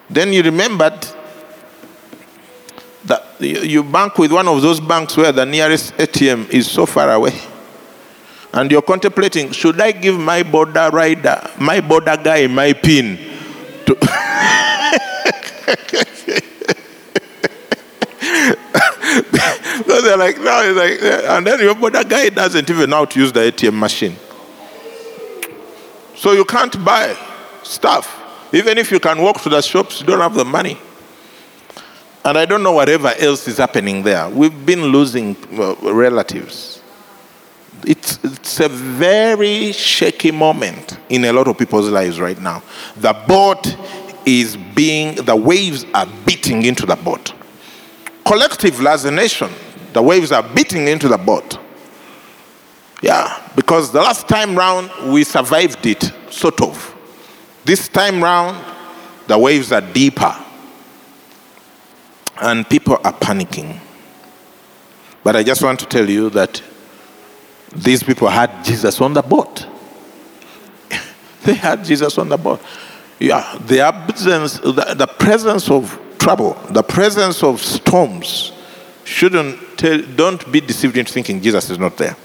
Then 0.09 0.33
you 0.33 0.43
remembered 0.43 1.07
you 3.39 3.83
bank 3.83 4.17
with 4.17 4.31
one 4.31 4.47
of 4.47 4.61
those 4.61 4.79
banks 4.79 5.17
where 5.17 5.31
the 5.31 5.45
nearest 5.45 5.95
ATM 5.97 6.49
is 6.49 6.69
so 6.69 6.85
far 6.85 7.11
away. 7.11 7.39
And 8.53 8.71
you're 8.71 8.81
contemplating, 8.81 9.51
should 9.51 9.81
I 9.81 9.91
give 9.91 10.17
my 10.17 10.43
boda 10.43 10.91
rider, 10.91 11.49
my 11.59 11.81
boda 11.81 12.23
guy, 12.23 12.47
my 12.47 12.71
pin? 12.71 13.17
To 13.85 13.95
so 19.85 20.01
they're 20.01 20.17
like, 20.17 20.39
no, 20.39 20.61
it's 20.63 20.77
like, 20.77 21.01
and 21.29 21.45
then 21.45 21.59
your 21.59 21.75
boda 21.75 22.07
guy 22.07 22.29
doesn't 22.29 22.69
even 22.69 22.89
know 22.89 22.97
how 22.97 23.05
to 23.05 23.19
use 23.19 23.33
the 23.33 23.41
ATM 23.41 23.77
machine. 23.77 24.15
So 26.15 26.31
you 26.31 26.45
can't 26.45 26.83
buy 26.83 27.17
stuff. 27.63 28.21
Even 28.53 28.77
if 28.77 28.89
you 28.89 29.01
can 29.01 29.21
walk 29.21 29.41
to 29.41 29.49
the 29.49 29.61
shops, 29.61 29.99
you 29.99 30.07
don't 30.07 30.21
have 30.21 30.33
the 30.33 30.45
money. 30.45 30.77
And 32.25 32.39
I 32.39 32.45
don't 32.45 32.63
know 32.63 32.71
whatever 32.71 33.13
else 33.19 33.47
is 33.47 33.57
happening 33.59 34.01
there. 34.01 34.27
We've 34.27 34.65
been 34.65 34.85
losing 34.85 35.37
uh, 35.53 35.75
relatives. 35.81 36.81
It's, 37.85 38.17
it's 38.23 38.59
a 38.59 38.67
very 38.67 39.71
shaky 39.71 40.31
moment 40.31 40.97
in 41.09 41.25
a 41.25 41.31
lot 41.31 41.47
of 41.47 41.55
people's 41.55 41.87
lives 41.87 42.19
right 42.19 42.39
now. 42.41 42.63
The 42.97 43.13
boat 43.13 43.77
is 44.25 44.57
being, 44.57 45.23
the 45.23 45.35
waves 45.35 45.85
are 45.93 46.07
beating 46.25 46.65
into 46.65 46.87
the 46.87 46.95
boat. 46.95 47.31
Collectively, 48.25 48.87
as 48.87 49.05
a 49.05 49.11
nation, 49.11 49.51
the 49.93 50.01
waves 50.01 50.31
are 50.31 50.41
beating 50.41 50.87
into 50.87 51.07
the 51.07 51.19
boat. 51.19 51.59
Yeah, 53.03 53.39
because 53.55 53.91
the 53.91 54.01
last 54.01 54.27
time 54.27 54.55
round 54.55 54.89
we 55.13 55.23
survived 55.23 55.85
it, 55.85 56.11
sort 56.31 56.59
of. 56.59 56.95
This 57.65 57.87
time 57.87 58.23
round, 58.23 58.65
the 59.27 59.37
waves 59.37 59.71
are 59.71 59.81
deeper. 59.81 60.35
And 62.41 62.67
people 62.69 62.99
are 63.03 63.13
panicking. 63.13 63.79
But 65.23 65.35
I 65.35 65.43
just 65.43 65.63
want 65.63 65.79
to 65.79 65.85
tell 65.85 66.09
you 66.09 66.29
that 66.31 66.61
these 67.75 68.03
people 68.03 68.27
had 68.27 68.63
Jesus 68.63 69.01
on 69.01 69.13
the 69.13 69.21
boat. 69.21 69.65
they 71.43 71.53
had 71.53 71.83
Jesus 71.83 72.17
on 72.17 72.29
the 72.29 72.37
boat. 72.37 72.61
Yeah, 73.19 73.57
the 73.65 73.79
absence, 73.79 74.59
the, 74.59 74.93
the 74.97 75.07
presence 75.07 75.69
of 75.69 75.99
trouble, 76.19 76.53
the 76.69 76.83
presence 76.83 77.43
of 77.43 77.61
storms 77.61 78.51
shouldn't 79.03 79.77
tell, 79.77 80.01
don't 80.15 80.51
be 80.51 80.59
deceived 80.59 80.97
into 80.97 81.13
thinking 81.13 81.41
Jesus 81.41 81.69
is 81.69 81.79
not 81.79 81.97
there. 81.97 82.15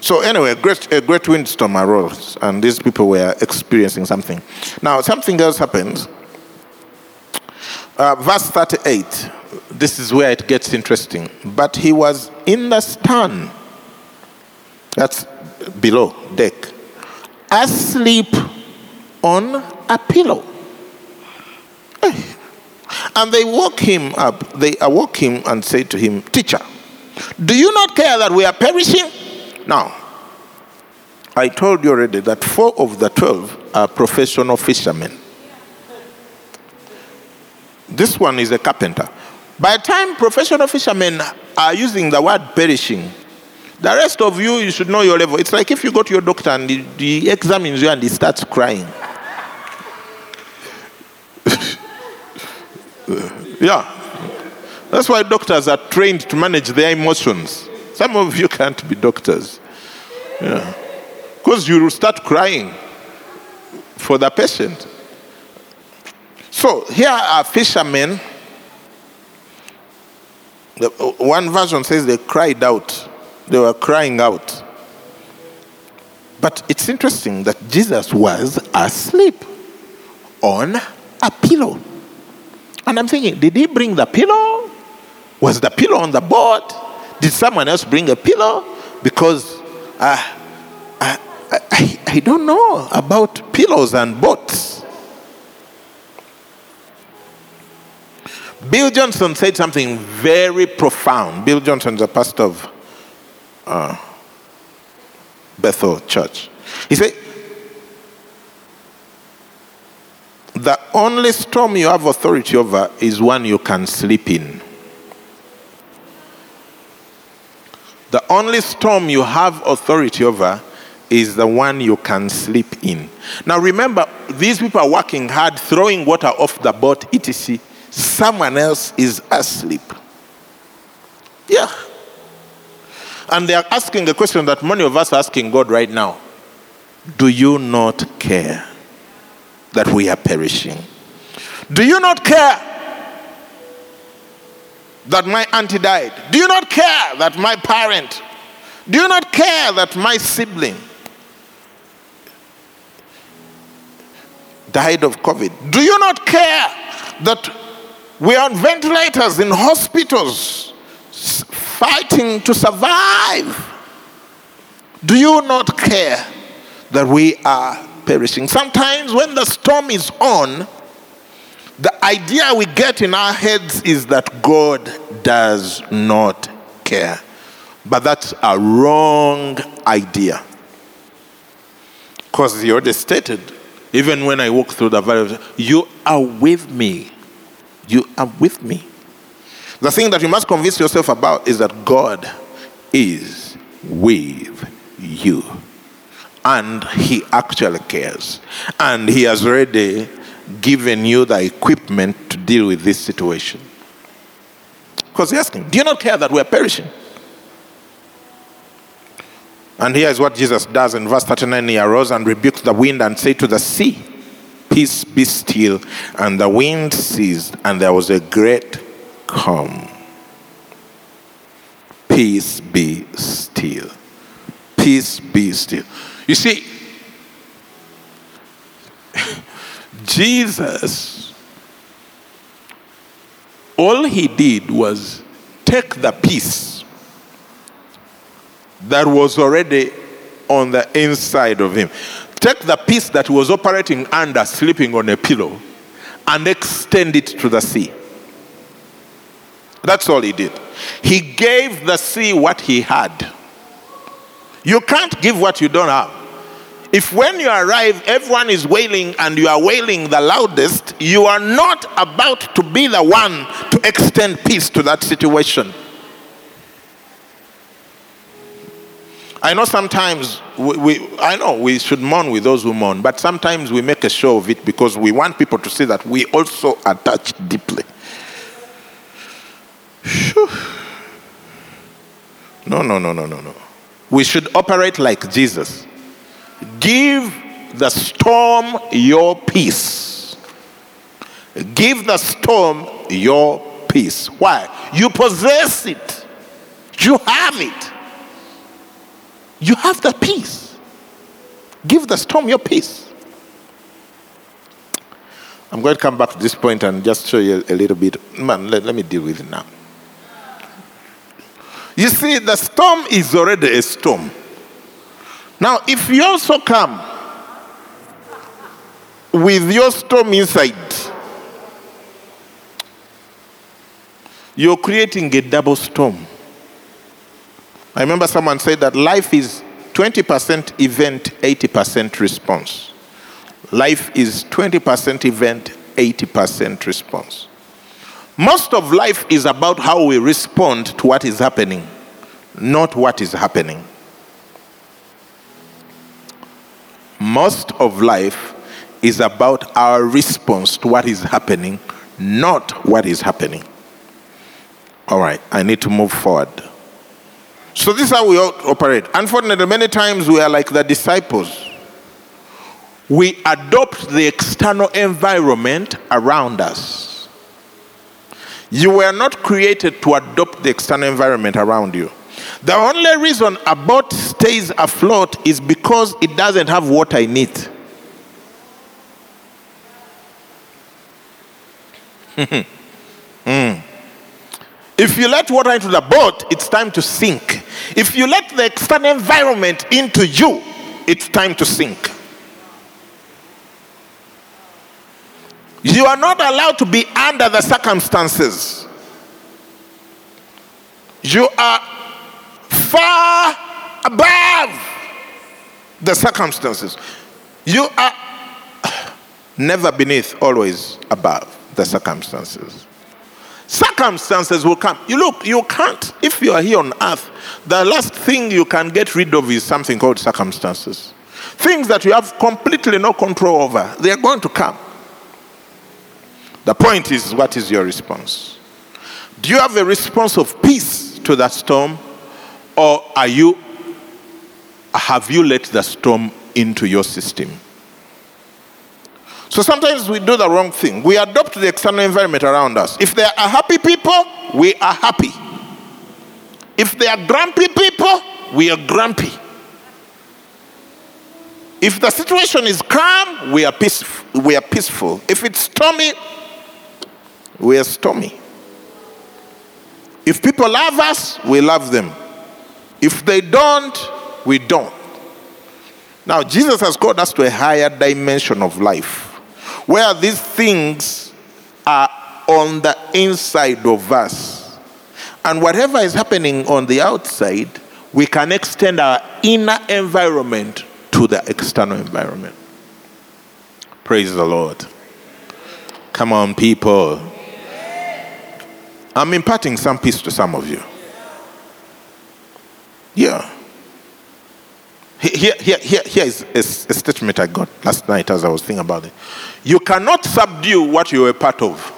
So 0.00 0.20
anyway, 0.20 0.52
a 0.52 0.54
great, 0.54 0.92
a 0.92 1.00
great 1.00 1.26
windstorm 1.26 1.76
arose, 1.76 2.36
and 2.42 2.62
these 2.62 2.78
people 2.78 3.08
were 3.08 3.34
experiencing 3.40 4.04
something. 4.04 4.40
Now, 4.82 5.00
something 5.00 5.40
else 5.40 5.58
happened. 5.58 6.06
Uh, 7.96 8.14
verse 8.16 8.50
38, 8.50 9.30
this 9.78 9.98
is 9.98 10.12
where 10.12 10.30
it 10.30 10.46
gets 10.46 10.72
interesting. 10.72 11.28
But 11.44 11.76
he 11.76 11.92
was 11.92 12.30
in 12.46 12.70
the 12.70 12.80
stern, 12.80 13.50
that's 14.94 15.24
below 15.80 16.14
deck, 16.34 16.54
asleep 17.50 18.34
on 19.22 19.54
a 19.88 19.98
pillow. 19.98 20.44
Eh. 22.02 22.34
And 23.16 23.32
they 23.32 23.44
woke 23.44 23.80
him 23.80 24.14
up. 24.16 24.52
They 24.52 24.76
awoke 24.80 25.16
him 25.16 25.42
and 25.46 25.64
said 25.64 25.90
to 25.90 25.98
him, 25.98 26.22
Teacher, 26.22 26.60
do 27.44 27.56
you 27.56 27.72
not 27.72 27.96
care 27.96 28.18
that 28.18 28.30
we 28.30 28.44
are 28.44 28.52
perishing? 28.52 29.10
Now, 29.66 29.94
I 31.34 31.48
told 31.48 31.84
you 31.84 31.90
already 31.90 32.20
that 32.20 32.44
four 32.44 32.72
of 32.78 32.98
the 32.98 33.08
twelve 33.10 33.58
are 33.74 33.88
professional 33.88 34.56
fishermen. 34.56 35.18
This 37.88 38.18
one 38.18 38.38
is 38.38 38.50
a 38.52 38.58
carpenter. 38.58 39.08
By 39.58 39.78
the 39.78 39.82
time 39.82 40.16
professional 40.16 40.66
fishermen 40.66 41.20
are 41.56 41.74
using 41.74 42.10
the 42.10 42.20
word 42.20 42.42
perishing, 42.54 43.10
the 43.80 43.88
rest 43.90 44.20
of 44.20 44.40
you, 44.40 44.54
you 44.56 44.70
should 44.70 44.88
know 44.88 45.02
your 45.02 45.18
level. 45.18 45.36
It's 45.38 45.52
like 45.52 45.70
if 45.70 45.84
you 45.84 45.92
go 45.92 46.02
to 46.02 46.12
your 46.12 46.22
doctor 46.22 46.50
and 46.50 46.68
he, 46.68 46.82
he 46.98 47.30
examines 47.30 47.82
you 47.82 47.88
and 47.88 48.02
he 48.02 48.08
starts 48.08 48.42
crying. 48.44 48.86
yeah. 53.60 53.92
That's 54.90 55.08
why 55.08 55.22
doctors 55.22 55.68
are 55.68 55.76
trained 55.90 56.22
to 56.22 56.36
manage 56.36 56.68
their 56.68 56.92
emotions. 56.92 57.68
Some 57.94 58.16
of 58.16 58.36
you 58.36 58.48
can't 58.48 58.88
be 58.88 58.94
doctors. 58.94 59.60
Yeah. 60.40 60.74
Because 61.38 61.68
you 61.68 61.82
will 61.82 61.90
start 61.90 62.24
crying 62.24 62.72
for 63.96 64.18
the 64.18 64.30
patient. 64.30 64.86
So 66.50 66.84
here 66.86 67.08
are 67.08 67.44
fishermen. 67.44 68.18
The, 70.76 70.88
one 71.18 71.50
version 71.50 71.84
says 71.84 72.04
they 72.06 72.18
cried 72.18 72.62
out. 72.62 73.08
They 73.48 73.58
were 73.58 73.74
crying 73.74 74.20
out. 74.20 74.62
But 76.40 76.62
it's 76.68 76.88
interesting 76.88 77.44
that 77.44 77.56
Jesus 77.68 78.12
was 78.12 78.58
asleep 78.74 79.42
on 80.42 80.76
a 80.76 81.30
pillow. 81.42 81.80
And 82.86 82.98
I'm 82.98 83.08
thinking, 83.08 83.40
did 83.40 83.56
he 83.56 83.66
bring 83.66 83.94
the 83.94 84.06
pillow? 84.06 84.70
Was 85.40 85.60
the 85.60 85.70
pillow 85.70 85.98
on 85.98 86.10
the 86.10 86.20
boat? 86.20 86.72
Did 87.20 87.32
someone 87.32 87.68
else 87.68 87.84
bring 87.84 88.10
a 88.10 88.16
pillow? 88.16 88.64
Because 89.02 89.60
uh, 89.98 90.16
I, 91.00 91.18
I, 91.50 92.00
I 92.06 92.20
don't 92.20 92.44
know 92.44 92.86
about 92.92 93.52
pillows 93.52 93.94
and 93.94 94.20
boats. 94.20 94.65
Bill 98.70 98.90
Johnson 98.90 99.34
said 99.34 99.56
something 99.56 99.98
very 99.98 100.66
profound. 100.66 101.44
Bill 101.44 101.60
Johnson 101.60 101.94
is 101.94 102.00
a 102.00 102.08
pastor 102.08 102.44
of 102.44 102.68
uh, 103.66 103.96
Bethel 105.58 106.00
Church. 106.00 106.48
He 106.88 106.96
said, 106.96 107.14
The 110.54 110.80
only 110.94 111.32
storm 111.32 111.76
you 111.76 111.86
have 111.88 112.06
authority 112.06 112.56
over 112.56 112.90
is 113.00 113.20
one 113.20 113.44
you 113.44 113.58
can 113.58 113.86
sleep 113.86 114.30
in. 114.30 114.62
The 118.10 118.32
only 118.32 118.60
storm 118.62 119.10
you 119.10 119.22
have 119.22 119.62
authority 119.66 120.24
over 120.24 120.62
is 121.10 121.36
the 121.36 121.46
one 121.46 121.80
you 121.80 121.96
can 121.98 122.30
sleep 122.30 122.82
in. 122.82 123.10
Now 123.44 123.58
remember, 123.58 124.06
these 124.30 124.58
people 124.58 124.80
are 124.80 124.88
working 124.88 125.28
hard, 125.28 125.58
throwing 125.58 126.04
water 126.06 126.28
off 126.28 126.60
the 126.62 126.72
boat, 126.72 127.14
etc. 127.14 127.58
Someone 127.96 128.58
else 128.58 128.92
is 128.96 129.22
asleep. 129.30 129.80
Yeah. 131.48 131.70
And 133.30 133.48
they 133.48 133.54
are 133.54 133.64
asking 133.70 134.08
a 134.08 134.14
question 134.14 134.44
that 134.46 134.62
many 134.62 134.84
of 134.84 134.96
us 134.96 135.12
are 135.12 135.18
asking 135.18 135.50
God 135.50 135.70
right 135.70 135.90
now 135.90 136.18
Do 137.16 137.28
you 137.28 137.58
not 137.58 138.18
care? 138.18 138.66
that 139.76 139.88
we 139.88 140.08
are 140.08 140.16
perishing. 140.16 140.78
Do 141.70 141.84
you 141.84 142.00
not 142.00 142.24
care 142.24 142.58
that 145.06 145.26
my 145.26 145.46
auntie 145.52 145.78
died? 145.78 146.12
Do 146.32 146.38
you 146.38 146.48
not 146.48 146.68
care 146.70 147.16
that 147.18 147.38
my 147.38 147.56
parent? 147.56 148.22
Do 148.88 148.98
you 148.98 149.06
not 149.06 149.30
care 149.30 149.72
that 149.72 149.94
my 149.96 150.16
sibling 150.16 150.76
died 154.72 155.04
of 155.04 155.22
COVID? 155.22 155.70
Do 155.70 155.82
you 155.82 155.98
not 155.98 156.24
care 156.24 156.68
that 157.20 157.50
we 158.20 158.34
are 158.34 158.50
on 158.50 158.56
ventilators 158.56 159.38
in 159.38 159.50
hospitals 159.50 160.72
fighting 161.12 162.40
to 162.42 162.54
survive? 162.54 163.74
Do 165.04 165.16
you 165.16 165.42
not 165.42 165.78
care 165.78 166.24
that 166.90 167.06
we 167.06 167.36
are 167.44 167.86
perishing. 168.06 168.48
Sometimes 168.48 169.12
when 169.12 169.34
the 169.34 169.44
storm 169.44 169.90
is 169.90 170.10
on, 170.20 170.66
the 171.78 172.04
idea 172.04 172.54
we 172.54 172.64
get 172.64 173.02
in 173.02 173.12
our 173.12 173.32
heads 173.32 173.82
is 173.82 174.06
that 174.06 174.40
God 174.40 174.90
does 175.22 175.82
not 175.90 176.48
care. 176.84 177.20
But 177.84 178.02
that's 178.02 178.32
a 178.42 178.58
wrong 178.58 179.58
idea. 179.86 180.42
Because 182.16 182.62
he 182.62 182.72
already 182.72 182.92
stated, 182.94 183.40
even 183.92 184.24
when 184.24 184.40
I 184.40 184.48
walk 184.48 184.68
through 184.68 184.90
the 184.90 185.00
valley, 185.00 185.38
you 185.56 185.86
are 186.04 186.22
with 186.22 186.70
me. 186.70 187.10
You 187.88 188.08
are 188.16 188.32
with 188.40 188.62
me. 188.62 188.86
The 189.80 189.90
thing 189.90 190.10
that 190.10 190.22
you 190.22 190.28
must 190.28 190.48
convince 190.48 190.80
yourself 190.80 191.08
about 191.08 191.46
is 191.46 191.58
that 191.58 191.84
God 191.84 192.28
is 192.92 193.56
with 193.84 194.72
you 194.98 195.44
and 196.46 196.84
he 196.84 197.24
actually 197.32 197.80
cares. 197.80 198.40
And 198.78 199.08
he 199.08 199.24
has 199.24 199.44
already 199.44 200.08
given 200.60 201.04
you 201.04 201.24
the 201.24 201.44
equipment 201.44 202.30
to 202.30 202.36
deal 202.36 202.68
with 202.68 202.82
this 202.82 202.98
situation. 202.98 203.60
Because 204.96 205.30
he's 205.30 205.40
asking, 205.40 205.68
Do 205.70 205.78
you 205.78 205.84
not 205.84 205.98
care 205.98 206.16
that 206.16 206.30
we're 206.30 206.44
perishing? 206.44 206.86
And 209.78 209.94
here 209.94 210.08
is 210.08 210.20
what 210.20 210.34
Jesus 210.36 210.66
does 210.66 210.94
in 210.94 211.08
verse 211.08 211.24
39 211.24 211.68
He 211.68 211.78
arose 211.78 212.12
and 212.12 212.24
rebuked 212.26 212.64
the 212.64 212.72
wind 212.72 213.02
and 213.02 213.18
said 213.18 213.38
to 213.40 213.46
the 213.48 213.58
sea, 213.58 213.98
Peace 214.76 215.04
be 215.04 215.24
still. 215.24 215.80
And 216.18 216.38
the 216.38 216.50
wind 216.50 216.92
ceased, 216.92 217.56
and 217.64 217.80
there 217.80 217.94
was 217.94 218.10
a 218.10 218.20
great 218.20 218.78
calm. 219.26 219.88
Peace 222.06 222.60
be 222.60 223.06
still. 223.14 223.88
Peace 224.76 225.18
be 225.18 225.52
still. 225.52 225.84
You 226.26 226.34
see, 226.34 226.66
Jesus, 230.04 231.32
all 233.78 234.04
he 234.04 234.28
did 234.28 234.70
was 234.70 235.22
take 235.64 236.02
the 236.02 236.12
peace 236.12 236.84
that 238.82 239.06
was 239.06 239.38
already 239.38 239.90
on 240.50 240.70
the 240.70 240.86
inside 241.02 241.62
of 241.62 241.74
him, 241.74 241.88
take 242.46 242.60
the 242.60 242.76
peace 242.76 243.08
that 243.08 243.28
was 243.28 243.50
operating 243.50 244.06
under, 244.12 244.44
sleeping 244.44 244.94
on 244.94 245.08
a 245.08 245.16
pillow, 245.16 245.60
and 246.28 246.46
extend 246.46 247.16
it 247.16 247.26
to 247.26 247.48
the 247.48 247.60
sea. 247.60 247.92
That's 249.82 250.08
all 250.08 250.20
he 250.20 250.30
did. 250.30 250.52
He 251.02 251.20
gave 251.20 251.84
the 251.86 251.96
sea 251.96 252.32
what 252.32 252.60
he 252.60 252.82
had. 252.82 253.32
You 254.62 254.80
can't 254.80 255.20
give 255.20 255.40
what 255.40 255.60
you 255.60 255.68
don't 255.68 255.88
have. 255.88 256.12
If 256.92 257.12
when 257.12 257.40
you 257.40 257.48
arrive, 257.48 258.00
everyone 258.06 258.48
is 258.48 258.64
wailing 258.64 259.16
and 259.18 259.36
you 259.36 259.48
are 259.48 259.60
wailing 259.60 260.08
the 260.08 260.20
loudest, 260.20 260.94
you 261.00 261.24
are 261.24 261.40
not 261.40 261.84
about 261.96 262.54
to 262.54 262.62
be 262.62 262.86
the 262.86 263.02
one 263.02 263.44
to 263.72 263.80
extend 263.84 264.38
peace 264.44 264.70
to 264.70 264.84
that 264.84 265.02
situation. 265.02 265.72
I 269.46 269.54
know 269.54 269.64
sometimes 269.64 270.42
we, 270.58 270.76
we, 270.76 271.08
I 271.20 271.36
know 271.36 271.56
we 271.56 271.78
should 271.78 272.00
mourn 272.00 272.32
with 272.32 272.42
those 272.42 272.64
who 272.64 272.74
mourn, 272.74 273.00
but 273.00 273.20
sometimes 273.20 273.70
we 273.70 273.80
make 273.80 274.02
a 274.02 274.08
show 274.10 274.38
of 274.38 274.50
it 274.50 274.64
because 274.64 274.98
we 274.98 275.12
want 275.12 275.38
people 275.38 275.56
to 275.60 275.70
see 275.70 275.84
that 275.84 276.04
we 276.04 276.24
also 276.32 276.76
are 276.84 276.96
touched 276.96 277.48
deeply. 277.48 277.84
No, 282.66 282.82
no, 282.82 282.98
no, 282.98 283.12
no, 283.12 283.26
no, 283.26 283.40
no. 283.40 283.54
We 284.10 284.24
should 284.24 284.52
operate 284.56 284.98
like 284.98 285.30
Jesus. 285.30 285.86
Give 286.80 287.32
the 287.74 287.88
storm 287.88 288.76
your 288.90 289.36
peace. 289.36 290.36
Give 291.72 292.04
the 292.04 292.18
storm 292.18 292.88
your 293.08 293.64
peace. 293.88 294.26
Why? 294.26 294.90
You 294.92 295.08
possess 295.08 295.86
it, 295.86 296.26
you 296.98 297.18
have 297.18 297.60
it. 297.60 297.92
You 299.58 299.74
have 299.76 300.00
the 300.00 300.12
peace. 300.12 300.76
Give 301.86 302.06
the 302.06 302.16
storm 302.16 302.48
your 302.48 302.58
peace. 302.58 303.12
I'm 305.72 305.82
going 305.82 305.94
to 305.94 306.00
come 306.00 306.16
back 306.16 306.30
to 306.30 306.38
this 306.38 306.54
point 306.54 306.82
and 306.82 307.02
just 307.04 307.26
show 307.26 307.38
you 307.38 307.64
a 307.68 307.74
little 307.74 307.96
bit. 307.96 308.38
Man, 308.38 308.68
let, 308.68 308.84
let 308.84 308.94
me 308.94 309.02
deal 309.02 309.22
with 309.22 309.40
it 309.40 309.50
now. 309.50 309.64
You 311.96 312.08
see, 312.08 312.38
the 312.38 312.56
storm 312.56 313.06
is 313.10 313.34
already 313.34 313.78
a 313.78 313.82
storm. 313.82 314.30
Now, 315.58 315.78
if 315.88 316.10
you 316.10 316.22
also 316.22 316.58
come 316.58 317.00
with 319.32 319.72
your 319.72 319.90
storm 319.90 320.32
inside, 320.34 320.74
you're 324.54 324.76
creating 324.76 325.34
a 325.34 325.40
double 325.40 325.76
storm. 325.76 326.25
I 327.96 328.02
remember 328.02 328.26
someone 328.26 328.58
said 328.58 328.80
that 328.80 328.94
life 328.94 329.32
is 329.32 329.62
20% 329.94 330.78
event, 330.78 331.24
80% 331.40 332.20
response. 332.20 332.92
Life 333.72 334.14
is 334.14 334.44
20% 334.44 335.24
event, 335.24 335.70
80% 335.96 336.84
response. 336.84 337.48
Most 338.36 338.74
of 338.74 338.92
life 338.92 339.24
is 339.30 339.46
about 339.46 339.78
how 339.78 340.04
we 340.04 340.18
respond 340.18 340.88
to 340.98 341.06
what 341.06 341.24
is 341.24 341.38
happening, 341.38 341.88
not 342.60 342.94
what 342.94 343.22
is 343.22 343.32
happening. 343.32 343.82
Most 347.18 347.72
of 347.80 348.02
life 348.02 348.52
is 349.00 349.20
about 349.20 349.74
our 349.74 350.04
response 350.04 350.76
to 350.76 350.88
what 350.88 351.06
is 351.06 351.22
happening, 351.22 351.80
not 352.18 352.72
what 352.84 353.06
is 353.06 353.22
happening. 353.22 353.64
All 355.08 355.18
right, 355.18 355.40
I 355.50 355.62
need 355.62 355.80
to 355.80 355.88
move 355.88 356.12
forward. 356.12 356.62
So 357.76 357.92
this 357.92 358.04
is 358.04 358.10
how 358.10 358.26
we 358.26 358.38
operate. 358.38 359.04
Unfortunately, 359.12 359.66
many 359.66 359.86
times 359.86 360.26
we 360.28 360.40
are 360.40 360.48
like 360.48 360.70
the 360.70 360.82
disciples. 360.82 361.68
We 363.10 363.38
adopt 363.44 364.08
the 364.08 364.26
external 364.26 364.88
environment 364.88 365.94
around 366.10 366.62
us. 366.62 367.28
You 368.70 368.90
were 368.90 369.12
not 369.12 369.36
created 369.42 370.00
to 370.02 370.14
adopt 370.14 370.62
the 370.62 370.70
external 370.70 371.10
environment 371.10 371.56
around 371.56 371.94
you. 371.94 372.10
The 372.62 372.74
only 372.74 373.18
reason 373.22 373.58
a 373.66 373.76
boat 373.76 374.10
stays 374.10 374.70
afloat 374.78 375.46
is 375.46 375.60
because 375.60 376.14
it 376.22 376.34
doesn't 376.34 376.68
have 376.68 376.88
water 376.88 377.18
in 377.18 377.36
it. 377.36 377.68
mm. 383.44 383.82
If 384.98 385.18
you 385.18 385.28
let 385.28 385.50
water 385.50 385.72
into 385.72 385.88
the 385.88 386.00
boat, 386.00 386.50
it's 386.50 386.68
time 386.70 386.90
to 386.92 387.02
sink. 387.02 387.64
If 387.96 388.16
you 388.16 388.26
let 388.26 388.48
the 388.50 388.66
external 388.66 389.12
environment 389.12 389.86
into 389.92 390.26
you, 390.26 390.62
it's 391.06 391.28
time 391.28 391.54
to 391.56 391.64
sink. 391.64 392.10
You 395.82 396.06
are 396.06 396.16
not 396.16 396.40
allowed 396.40 396.78
to 396.78 396.86
be 396.86 397.04
under 397.14 397.48
the 397.48 397.60
circumstances. 397.60 398.86
You 401.22 401.48
are 401.56 401.80
far 402.68 403.56
above 404.04 404.80
the 406.00 406.14
circumstances. 406.14 406.96
You 407.64 407.88
are 407.96 408.12
never 409.58 409.90
beneath, 409.92 410.40
always 410.40 410.98
above 411.10 411.56
the 411.74 411.84
circumstances. 411.84 412.85
Circumstances 413.66 414.64
will 414.64 414.76
come. 414.76 414.98
You 415.08 415.18
look, 415.18 415.44
you 415.44 415.62
can't, 415.64 416.12
if 416.22 416.40
you 416.40 416.52
are 416.52 416.62
here 416.62 416.78
on 416.78 416.92
earth, 417.02 417.30
the 417.66 417.84
last 417.84 418.14
thing 418.14 418.50
you 418.50 418.64
can 418.64 418.88
get 418.88 419.14
rid 419.14 419.34
of 419.34 419.50
is 419.50 419.64
something 419.64 419.98
called 419.98 420.18
circumstances. 420.18 421.12
Things 421.56 421.88
that 421.88 422.04
you 422.04 422.12
have 422.12 422.38
completely 422.38 422.98
no 422.98 423.12
control 423.12 423.62
over, 423.62 423.94
they 424.00 424.10
are 424.10 424.16
going 424.16 424.40
to 424.40 424.48
come. 424.48 424.78
The 426.64 426.74
point 426.74 427.12
is, 427.12 427.34
what 427.34 427.56
is 427.56 427.70
your 427.70 427.84
response? 427.84 428.58
Do 429.40 429.50
you 429.50 429.58
have 429.58 429.76
a 429.76 429.84
response 429.84 430.38
of 430.38 430.60
peace 430.62 431.18
to 431.20 431.36
that 431.36 431.52
storm, 431.52 431.98
or 432.76 433.04
are 433.16 433.28
you, 433.28 433.58
have 434.94 435.30
you 435.30 435.44
let 435.44 435.64
the 435.64 435.82
storm 435.82 436.30
into 436.54 436.86
your 436.86 437.04
system? 437.04 437.50
So 439.56 439.62
sometimes 439.62 440.10
we 440.10 440.18
do 440.18 440.36
the 440.36 440.50
wrong 440.50 440.70
thing. 440.70 441.02
We 441.02 441.16
adopt 441.16 441.54
the 441.54 441.66
external 441.66 442.00
environment 442.00 442.44
around 442.44 442.76
us. 442.76 442.98
If 443.00 443.14
there 443.14 443.30
are 443.38 443.48
happy 443.48 443.78
people, 443.78 444.12
we 444.52 444.74
are 444.74 444.92
happy. 444.92 445.30
If 446.76 446.98
there 446.98 447.08
are 447.08 447.26
grumpy 447.26 447.68
people, 447.68 448.20
we 448.54 448.70
are 448.70 448.76
grumpy. 448.86 449.32
If 451.80 451.98
the 451.98 452.10
situation 452.10 452.64
is 452.64 452.82
calm, 452.82 453.50
we 453.50 453.64
are 453.64 453.72
peaceful. 453.72 454.42
We 454.42 454.56
are 454.56 454.60
peaceful. 454.60 455.22
If 455.26 455.42
it's 455.42 455.60
stormy, 455.60 456.12
we 457.58 457.78
are 457.78 457.84
stormy. 457.84 458.38
If 460.26 460.42
people 460.42 460.70
love 460.70 460.98
us, 460.98 461.42
we 461.44 461.62
love 461.62 461.90
them. 461.90 462.12
If 463.00 463.24
they 463.24 463.40
don't, 463.40 463.98
we 464.44 464.58
don't. 464.58 464.92
Now, 466.26 466.42
Jesus 466.42 466.78
has 466.82 466.94
called 466.98 467.18
us 467.18 467.32
to 467.32 467.46
a 467.46 467.50
higher 467.50 467.88
dimension 467.88 468.62
of 468.62 468.78
life 468.82 469.25
where 469.86 470.12
these 470.14 470.40
things 470.40 471.32
are 471.86 472.10
on 472.48 472.80
the 472.80 472.96
inside 473.14 473.86
of 473.86 474.10
us. 474.12 474.78
And 475.44 475.62
whatever 475.62 475.98
is 475.98 476.14
happening 476.14 476.66
on 476.66 476.86
the 476.86 477.00
outside, 477.00 477.70
we 478.12 478.26
can 478.26 478.52
extend 478.52 478.98
our 479.00 479.22
inner 479.42 479.78
environment 479.88 480.84
to 481.12 481.26
the 481.26 481.42
external 481.48 481.98
environment. 481.98 482.54
Praise 484.04 484.34
the 484.34 484.44
Lord. 484.44 484.84
Come 486.12 486.32
on, 486.32 486.54
people. 486.54 487.20
I'm 489.14 489.32
imparting 489.32 489.76
some 489.76 489.98
peace 489.98 490.20
to 490.22 490.30
some 490.30 490.54
of 490.54 490.68
you. 490.68 490.82
Yeah. 493.14 493.55
Here, 495.20 495.54
here, 495.58 495.78
here, 495.78 496.02
here 496.04 496.24
is 496.24 496.44
a, 496.54 496.94
statement 496.94 497.40
I 497.40 497.46
got 497.46 497.68
last 497.84 498.06
night 498.08 498.30
as 498.30 498.44
I 498.44 498.48
was 498.48 498.62
thinking 498.62 498.80
about 498.80 499.06
it. 499.06 499.12
You 499.64 499.80
cannot 499.80 500.24
subdue 500.24 500.82
what 500.82 501.10
you 501.10 501.26
are 501.26 501.32
part 501.32 501.62
of. 501.62 501.92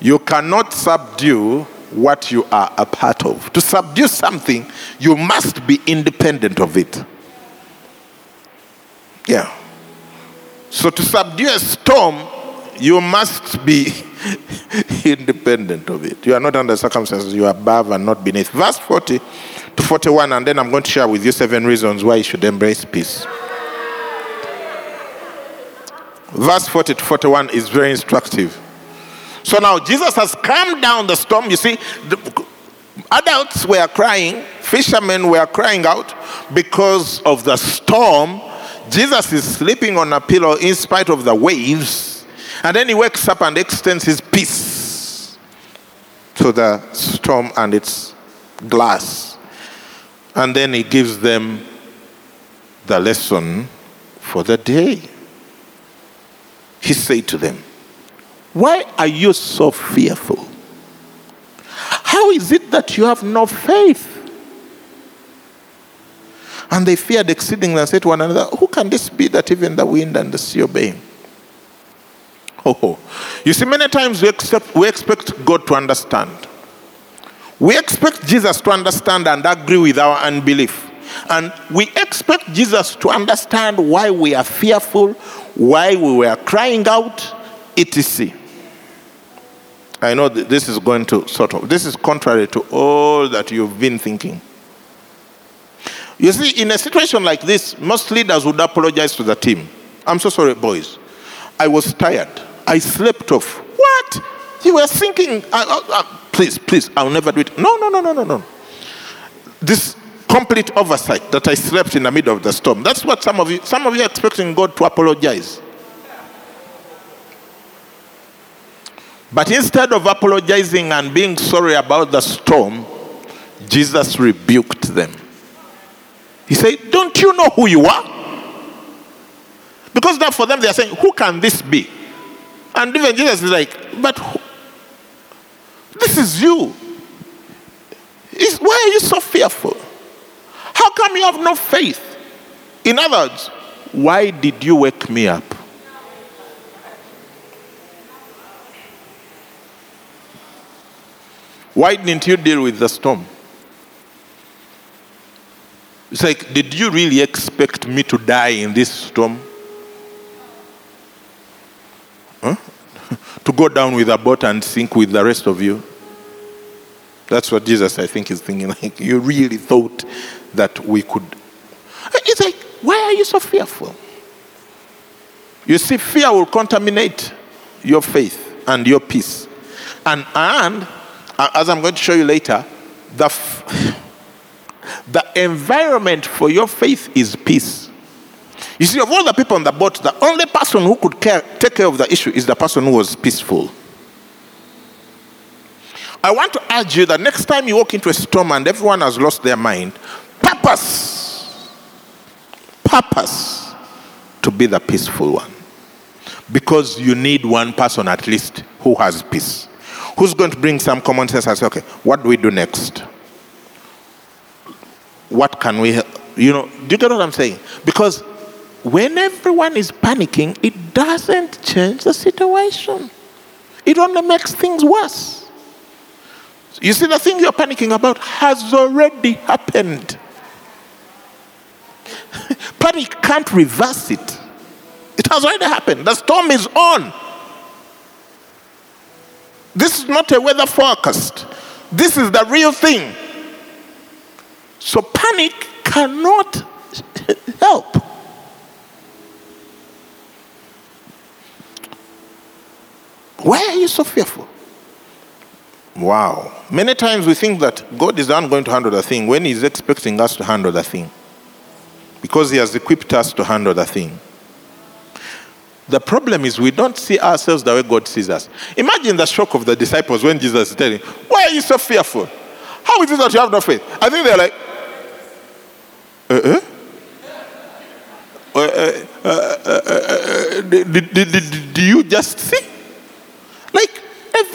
You 0.00 0.18
cannot 0.20 0.72
subdue 0.72 1.62
what 1.90 2.30
you 2.30 2.44
are 2.44 2.72
a 2.78 2.86
part 2.86 3.24
of. 3.24 3.52
To 3.54 3.60
subdue 3.60 4.06
something, 4.06 4.66
you 5.00 5.16
must 5.16 5.66
be 5.66 5.80
independent 5.86 6.60
of 6.60 6.76
it. 6.76 7.04
Yeah. 9.26 9.52
So 10.70 10.90
to 10.90 11.02
subdue 11.02 11.48
a 11.48 11.58
storm, 11.58 12.20
you 12.78 13.00
must 13.00 13.64
be 13.64 13.92
independent 15.04 15.88
of 15.88 16.04
it. 16.04 16.24
You 16.24 16.34
are 16.34 16.40
not 16.40 16.54
under 16.54 16.76
circumstances, 16.76 17.34
you 17.34 17.46
are 17.46 17.52
above 17.52 17.90
and 17.90 18.06
not 18.06 18.24
beneath. 18.24 18.50
Verse 18.50 18.78
40 18.78 19.20
to 19.76 19.82
41, 19.82 20.32
and 20.32 20.46
then 20.46 20.58
I'm 20.58 20.70
going 20.70 20.82
to 20.82 20.90
share 20.90 21.08
with 21.08 21.24
you 21.24 21.32
seven 21.32 21.66
reasons 21.66 22.04
why 22.04 22.16
you 22.16 22.22
should 22.22 22.44
embrace 22.44 22.84
peace. 22.84 23.26
Verse 26.32 26.66
40 26.66 26.94
to 26.94 27.04
41 27.04 27.50
is 27.50 27.68
very 27.68 27.92
instructive. 27.92 28.60
So 29.44 29.58
now 29.58 29.78
Jesus 29.78 30.14
has 30.16 30.34
calmed 30.34 30.82
down 30.82 31.06
the 31.06 31.14
storm. 31.14 31.50
You 31.50 31.56
see, 31.56 31.76
the 32.08 32.44
adults 33.12 33.66
were 33.66 33.86
crying, 33.88 34.42
fishermen 34.60 35.28
were 35.28 35.46
crying 35.46 35.86
out 35.86 36.14
because 36.52 37.20
of 37.22 37.44
the 37.44 37.56
storm. 37.56 38.40
Jesus 38.90 39.32
is 39.32 39.56
sleeping 39.56 39.96
on 39.96 40.12
a 40.12 40.20
pillow 40.20 40.56
in 40.56 40.74
spite 40.74 41.08
of 41.08 41.24
the 41.24 41.34
waves. 41.34 42.26
And 42.62 42.74
then 42.74 42.88
he 42.88 42.94
wakes 42.94 43.28
up 43.28 43.42
and 43.42 43.56
extends 43.58 44.04
his 44.04 44.20
peace 44.20 45.38
to 46.36 46.52
the 46.52 46.80
storm 46.92 47.50
and 47.56 47.74
its 47.74 48.14
glass. 48.68 49.33
And 50.34 50.54
then 50.54 50.72
he 50.72 50.82
gives 50.82 51.18
them 51.18 51.64
the 52.86 52.98
lesson 52.98 53.68
for 54.20 54.42
the 54.42 54.56
day. 54.56 55.02
He 56.80 56.92
said 56.92 57.28
to 57.28 57.38
them, 57.38 57.62
Why 58.52 58.84
are 58.98 59.06
you 59.06 59.32
so 59.32 59.70
fearful? 59.70 60.48
How 61.66 62.30
is 62.30 62.52
it 62.52 62.70
that 62.70 62.96
you 62.96 63.04
have 63.04 63.22
no 63.22 63.46
faith? 63.46 64.10
And 66.70 66.86
they 66.86 66.96
feared 66.96 67.30
exceedingly 67.30 67.78
and 67.80 67.88
said 67.88 68.02
to 68.02 68.08
one 68.08 68.20
another, 68.20 68.44
Who 68.56 68.66
can 68.66 68.90
this 68.90 69.08
be 69.08 69.28
that 69.28 69.50
even 69.50 69.76
the 69.76 69.86
wind 69.86 70.16
and 70.16 70.32
the 70.32 70.38
sea 70.38 70.62
obey 70.62 70.88
him? 70.88 71.00
Oh, 72.66 72.98
you 73.44 73.52
see, 73.52 73.66
many 73.66 73.88
times 73.88 74.22
we 74.22 74.32
we 74.74 74.88
expect 74.88 75.44
God 75.44 75.66
to 75.66 75.74
understand. 75.74 76.43
We 77.60 77.78
expect 77.78 78.26
Jesus 78.26 78.60
to 78.62 78.70
understand 78.70 79.28
and 79.28 79.44
agree 79.44 79.78
with 79.78 79.98
our 79.98 80.18
unbelief. 80.18 80.90
And 81.30 81.52
we 81.72 81.84
expect 81.96 82.52
Jesus 82.52 82.96
to 82.96 83.10
understand 83.10 83.78
why 83.78 84.10
we 84.10 84.34
are 84.34 84.44
fearful, 84.44 85.12
why 85.54 85.94
we 85.94 86.16
were 86.16 86.36
crying 86.36 86.86
out, 86.88 87.34
etc. 87.76 88.36
I 90.02 90.12
know 90.14 90.28
that 90.28 90.48
this 90.48 90.68
is 90.68 90.78
going 90.78 91.06
to 91.06 91.26
sort 91.28 91.54
of, 91.54 91.68
this 91.68 91.86
is 91.86 91.96
contrary 91.96 92.46
to 92.48 92.60
all 92.70 93.28
that 93.28 93.50
you've 93.50 93.78
been 93.78 93.98
thinking. 93.98 94.40
You 96.18 96.32
see, 96.32 96.60
in 96.60 96.70
a 96.70 96.78
situation 96.78 97.24
like 97.24 97.40
this, 97.40 97.78
most 97.78 98.10
leaders 98.10 98.44
would 98.44 98.60
apologize 98.60 99.16
to 99.16 99.22
the 99.22 99.34
team. 99.34 99.68
I'm 100.06 100.18
so 100.18 100.28
sorry, 100.28 100.54
boys. 100.54 100.98
I 101.58 101.68
was 101.68 101.94
tired. 101.94 102.28
I 102.66 102.78
slept 102.78 103.32
off. 103.32 103.58
What? 103.76 104.22
You 104.64 104.74
were 104.74 104.86
thinking, 104.86 105.42
please, 106.32 106.58
please, 106.58 106.90
I'll 106.96 107.10
never 107.10 107.30
do 107.32 107.40
it. 107.40 107.58
No, 107.58 107.76
no, 107.76 107.88
no, 107.88 108.00
no, 108.00 108.12
no, 108.12 108.24
no. 108.24 108.44
This 109.60 109.96
complete 110.28 110.74
oversight 110.76 111.30
that 111.30 111.46
I 111.46 111.54
slept 111.54 111.94
in 111.96 112.02
the 112.02 112.10
middle 112.10 112.36
of 112.36 112.42
the 112.42 112.52
storm. 112.52 112.82
That's 112.82 113.04
what 113.04 113.22
some 113.22 113.40
of 113.40 113.50
you, 113.50 113.60
some 113.62 113.86
of 113.86 113.94
you 113.94 114.02
are 114.02 114.06
expecting 114.06 114.54
God 114.54 114.76
to 114.76 114.84
apologize. 114.84 115.60
But 119.32 119.50
instead 119.50 119.92
of 119.92 120.06
apologizing 120.06 120.92
and 120.92 121.12
being 121.12 121.36
sorry 121.36 121.74
about 121.74 122.10
the 122.10 122.20
storm, 122.20 122.86
Jesus 123.68 124.18
rebuked 124.18 124.94
them. 124.94 125.12
He 126.46 126.54
said, 126.54 126.78
Don't 126.90 127.20
you 127.20 127.32
know 127.36 127.48
who 127.50 127.66
you 127.66 127.84
are? 127.84 128.10
Because 129.92 130.18
now 130.18 130.30
for 130.30 130.46
them 130.46 130.60
they 130.60 130.68
are 130.68 130.74
saying, 130.74 130.94
Who 130.96 131.12
can 131.12 131.40
this 131.40 131.62
be? 131.62 131.88
And 132.74 132.94
even 132.94 133.16
Jesus 133.16 133.42
is 133.42 133.50
like, 133.50 134.00
But 134.00 134.18
who? 134.18 134.40
This 135.98 136.16
is 136.18 136.42
you. 136.42 136.74
Why 138.60 138.84
are 138.84 138.92
you 138.92 139.00
so 139.00 139.20
fearful? 139.20 139.76
How 140.74 140.90
come 140.92 141.16
you 141.16 141.22
have 141.22 141.40
no 141.40 141.54
faith? 141.54 142.02
In 142.84 142.98
other 142.98 143.28
words, 143.28 143.48
why 143.92 144.30
did 144.30 144.62
you 144.64 144.76
wake 144.76 145.08
me 145.08 145.28
up? 145.28 145.44
Why 151.74 151.96
didn't 151.96 152.26
you 152.26 152.36
deal 152.36 152.62
with 152.62 152.78
the 152.78 152.88
storm? 152.88 153.24
It's 156.10 156.22
like, 156.22 156.54
did 156.54 156.72
you 156.72 156.90
really 156.90 157.20
expect 157.20 157.88
me 157.88 158.04
to 158.04 158.16
die 158.18 158.48
in 158.48 158.72
this 158.72 158.90
storm? 158.90 159.40
Huh? 162.40 162.54
To 163.44 163.52
go 163.52 163.68
down 163.68 163.94
with 163.94 164.08
a 164.08 164.18
boat 164.18 164.44
and 164.44 164.62
sink 164.62 164.96
with 164.96 165.10
the 165.10 165.24
rest 165.24 165.46
of 165.46 165.60
you? 165.60 165.82
That's 167.26 167.50
what 167.50 167.64
Jesus, 167.64 167.98
I 167.98 168.06
think, 168.06 168.30
is 168.30 168.40
thinking. 168.40 168.68
Like, 168.82 169.00
you 169.00 169.18
really 169.18 169.56
thought 169.56 170.04
that 170.54 170.78
we 170.80 171.02
could. 171.02 171.24
It's 172.14 172.40
like, 172.40 172.56
why 172.82 172.96
are 172.96 173.12
you 173.12 173.24
so 173.24 173.40
fearful? 173.40 173.94
You 175.66 175.78
see, 175.78 175.96
fear 175.96 176.30
will 176.32 176.46
contaminate 176.46 177.32
your 177.82 178.02
faith 178.02 178.62
and 178.66 178.86
your 178.86 179.00
peace. 179.00 179.48
And, 180.04 180.26
and 180.34 180.86
uh, 181.38 181.50
as 181.54 181.68
I'm 181.68 181.80
going 181.80 181.94
to 181.94 182.00
show 182.00 182.12
you 182.12 182.24
later, 182.24 182.64
the, 183.16 183.28
the 185.10 185.42
environment 185.42 186.26
for 186.26 186.50
your 186.50 186.68
faith 186.68 187.14
is 187.16 187.36
peace. 187.36 187.90
You 188.78 188.86
see, 188.86 189.00
of 189.00 189.10
all 189.10 189.24
the 189.24 189.32
people 189.32 189.56
on 189.56 189.64
the 189.64 189.72
boat, 189.72 190.02
the 190.02 190.14
only 190.24 190.46
person 190.46 190.82
who 190.82 190.96
could 190.96 191.20
care, 191.20 191.42
take 191.58 191.76
care 191.76 191.86
of 191.86 191.98
the 191.98 192.10
issue 192.12 192.30
is 192.30 192.46
the 192.46 192.56
person 192.56 192.84
who 192.84 192.92
was 192.92 193.14
peaceful. 193.14 193.70
I 196.22 196.30
want 196.32 196.52
to 196.54 196.62
urge 196.74 196.96
you 196.96 197.06
that 197.06 197.20
next 197.20 197.44
time 197.44 197.68
you 197.68 197.76
walk 197.76 197.94
into 197.94 198.08
a 198.08 198.14
storm 198.14 198.50
and 198.52 198.66
everyone 198.66 199.02
has 199.02 199.18
lost 199.18 199.42
their 199.42 199.56
mind, 199.56 199.92
purpose, 200.40 201.70
purpose 202.82 203.74
to 204.42 204.50
be 204.50 204.66
the 204.66 204.80
peaceful 204.80 205.34
one. 205.34 205.50
Because 206.50 206.98
you 206.98 207.14
need 207.14 207.44
one 207.44 207.72
person 207.72 208.08
at 208.08 208.26
least 208.26 208.64
who 208.80 208.94
has 208.96 209.22
peace. 209.22 209.68
Who's 210.18 210.34
going 210.34 210.50
to 210.50 210.56
bring 210.56 210.78
some 210.78 211.00
common 211.00 211.28
sense 211.28 211.46
and 211.46 211.58
say, 211.58 211.66
okay, 211.66 211.80
what 212.02 212.22
do 212.22 212.28
we 212.28 212.36
do 212.36 212.50
next? 212.50 213.00
What 215.28 215.60
can 215.60 215.80
we, 215.80 216.00
you 216.36 216.52
know, 216.52 216.68
do 216.68 216.86
you 216.90 216.98
get 216.98 217.10
what 217.10 217.20
I'm 217.20 217.32
saying? 217.32 217.58
Because 217.84 218.22
when 218.84 219.16
everyone 219.16 219.76
is 219.76 219.90
panicking, 219.90 220.58
it 220.62 220.92
doesn't 220.92 221.60
change 221.62 222.04
the 222.04 222.12
situation, 222.12 223.10
it 223.86 223.98
only 223.98 224.22
makes 224.22 224.54
things 224.54 224.84
worse. 224.84 225.50
You 226.82 226.92
see, 226.92 227.06
the 227.06 227.18
thing 227.18 227.40
you're 227.40 227.52
panicking 227.52 227.94
about 227.94 228.18
has 228.18 228.74
already 228.74 229.32
happened. 229.32 230.18
Panic 232.78 233.22
can't 233.22 233.50
reverse 233.52 234.10
it. 234.10 234.38
It 235.16 235.28
has 235.28 235.44
already 235.44 235.64
happened. 235.64 236.06
The 236.06 236.14
storm 236.14 236.50
is 236.50 236.66
on. 236.66 237.12
This 239.74 240.00
is 240.00 240.08
not 240.08 240.30
a 240.32 240.40
weather 240.40 240.66
forecast. 240.66 241.46
This 241.90 242.18
is 242.18 242.30
the 242.30 242.46
real 242.50 242.72
thing. 242.72 243.14
So 244.78 245.00
panic 245.00 245.54
cannot 245.84 246.56
help. 247.60 248.03
Why 253.44 253.58
are 253.58 253.74
you 253.74 253.88
so 253.88 254.04
fearful? 254.04 254.48
Wow. 255.94 256.50
Many 256.70 256.94
times 256.94 257.26
we 257.26 257.34
think 257.34 257.60
that 257.60 257.84
God 257.98 258.18
is 258.18 258.28
not 258.28 258.48
going 258.48 258.64
to 258.64 258.70
handle 258.70 258.90
the 258.90 259.02
thing 259.02 259.26
when 259.26 259.44
He's 259.44 259.62
expecting 259.62 260.18
us 260.18 260.34
to 260.36 260.44
handle 260.44 260.72
the 260.72 260.82
thing. 260.82 261.10
Because 262.22 262.50
He 262.50 262.56
has 262.56 262.74
equipped 262.74 263.12
us 263.12 263.34
to 263.34 263.44
handle 263.44 263.74
the 263.74 263.84
thing. 263.84 264.18
The 265.90 266.00
problem 266.00 266.46
is 266.46 266.58
we 266.58 266.70
don't 266.70 266.96
see 266.96 267.18
ourselves 267.18 267.62
the 267.62 267.74
way 267.74 267.82
God 267.82 268.08
sees 268.08 268.30
us. 268.30 268.48
Imagine 268.78 269.18
the 269.18 269.26
shock 269.26 269.52
of 269.52 269.66
the 269.66 269.76
disciples 269.76 270.24
when 270.24 270.38
Jesus 270.38 270.70
is 270.70 270.74
telling, 270.74 271.00
Why 271.28 271.44
are 271.44 271.50
you 271.50 271.60
so 271.60 271.76
fearful? 271.76 272.26
How 272.82 273.02
is 273.02 273.10
it 273.10 273.18
that 273.18 273.34
you 273.34 273.40
have 273.40 273.52
no 273.52 273.60
faith? 273.60 273.82
I 274.00 274.08
think 274.08 274.26
they're 274.26 274.38
like, 274.38 274.54
uh-uh. 276.30 276.60
Uh, 278.56 278.60
uh, 278.60 279.04
uh, 279.22 279.28
uh 279.28 279.80
uh, 279.84 280.58
uh, 280.58 280.60
did, 280.62 281.12
did, 281.12 281.12
did, 281.12 281.74
do 281.74 281.82
you 281.82 282.04
just 282.04 282.38
see? 282.38 282.73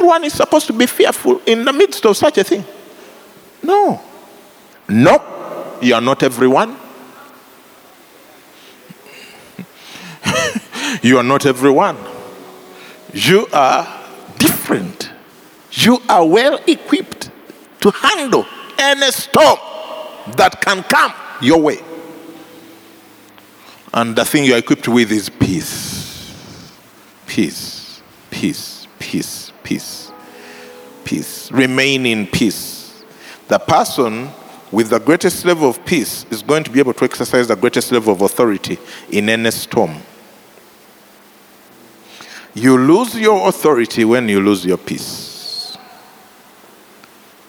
Everyone 0.10 0.24
is 0.24 0.34
supposed 0.34 0.66
to 0.66 0.74
be 0.74 0.88
fearful 0.88 1.40
in 1.46 1.64
the 1.64 1.72
midst 1.72 2.04
of 2.04 2.18
such 2.18 2.40
a 2.40 2.44
thing. 2.44 2.66
No. 3.62 4.02
No, 4.88 5.78
you 5.84 5.94
are 5.94 6.02
not 6.02 6.24
everyone. 6.24 6.76
You 11.04 11.20
are 11.20 11.24
not 11.24 11.46
everyone. 11.46 11.96
You 13.14 13.46
are 13.54 13.86
different. 14.40 15.12
You 15.74 16.00
are 16.10 16.26
well 16.26 16.60
equipped 16.66 17.30
to 17.82 17.92
handle 17.92 18.48
any 18.80 19.12
storm 19.12 19.60
that 20.38 20.60
can 20.60 20.82
come 20.82 21.14
your 21.40 21.62
way. 21.62 21.84
And 23.94 24.16
the 24.16 24.26
thing 24.26 24.46
you're 24.46 24.58
equipped 24.58 24.88
with 24.88 25.12
is 25.12 25.30
peace. 25.30 26.34
Peace, 27.28 28.02
peace, 28.32 28.79
peace, 29.10 29.52
peace, 29.64 30.12
peace. 31.04 31.52
Remain 31.52 32.06
in 32.06 32.28
peace. 32.28 33.04
The 33.48 33.58
person 33.58 34.30
with 34.72 34.92
the 34.92 35.00
greatest 35.00 35.44
level 35.46 35.68
of 35.68 35.84
peace 35.84 36.28
is 36.30 36.44
going 36.44 36.64
to 36.64 36.70
be 36.70 36.78
able 36.78 36.94
to 36.94 37.06
exercise 37.06 37.48
the 37.48 37.56
greatest 37.56 37.92
level 37.92 38.14
of 38.14 38.22
authority 38.22 38.78
in 39.10 39.28
any 39.28 39.50
storm. 39.50 39.96
You 42.54 42.78
lose 42.78 43.16
your 43.16 43.50
authority 43.50 44.06
when 44.06 44.30
you 44.30 44.42
lose 44.42 44.64
your 44.64 44.78
peace. 44.78 45.76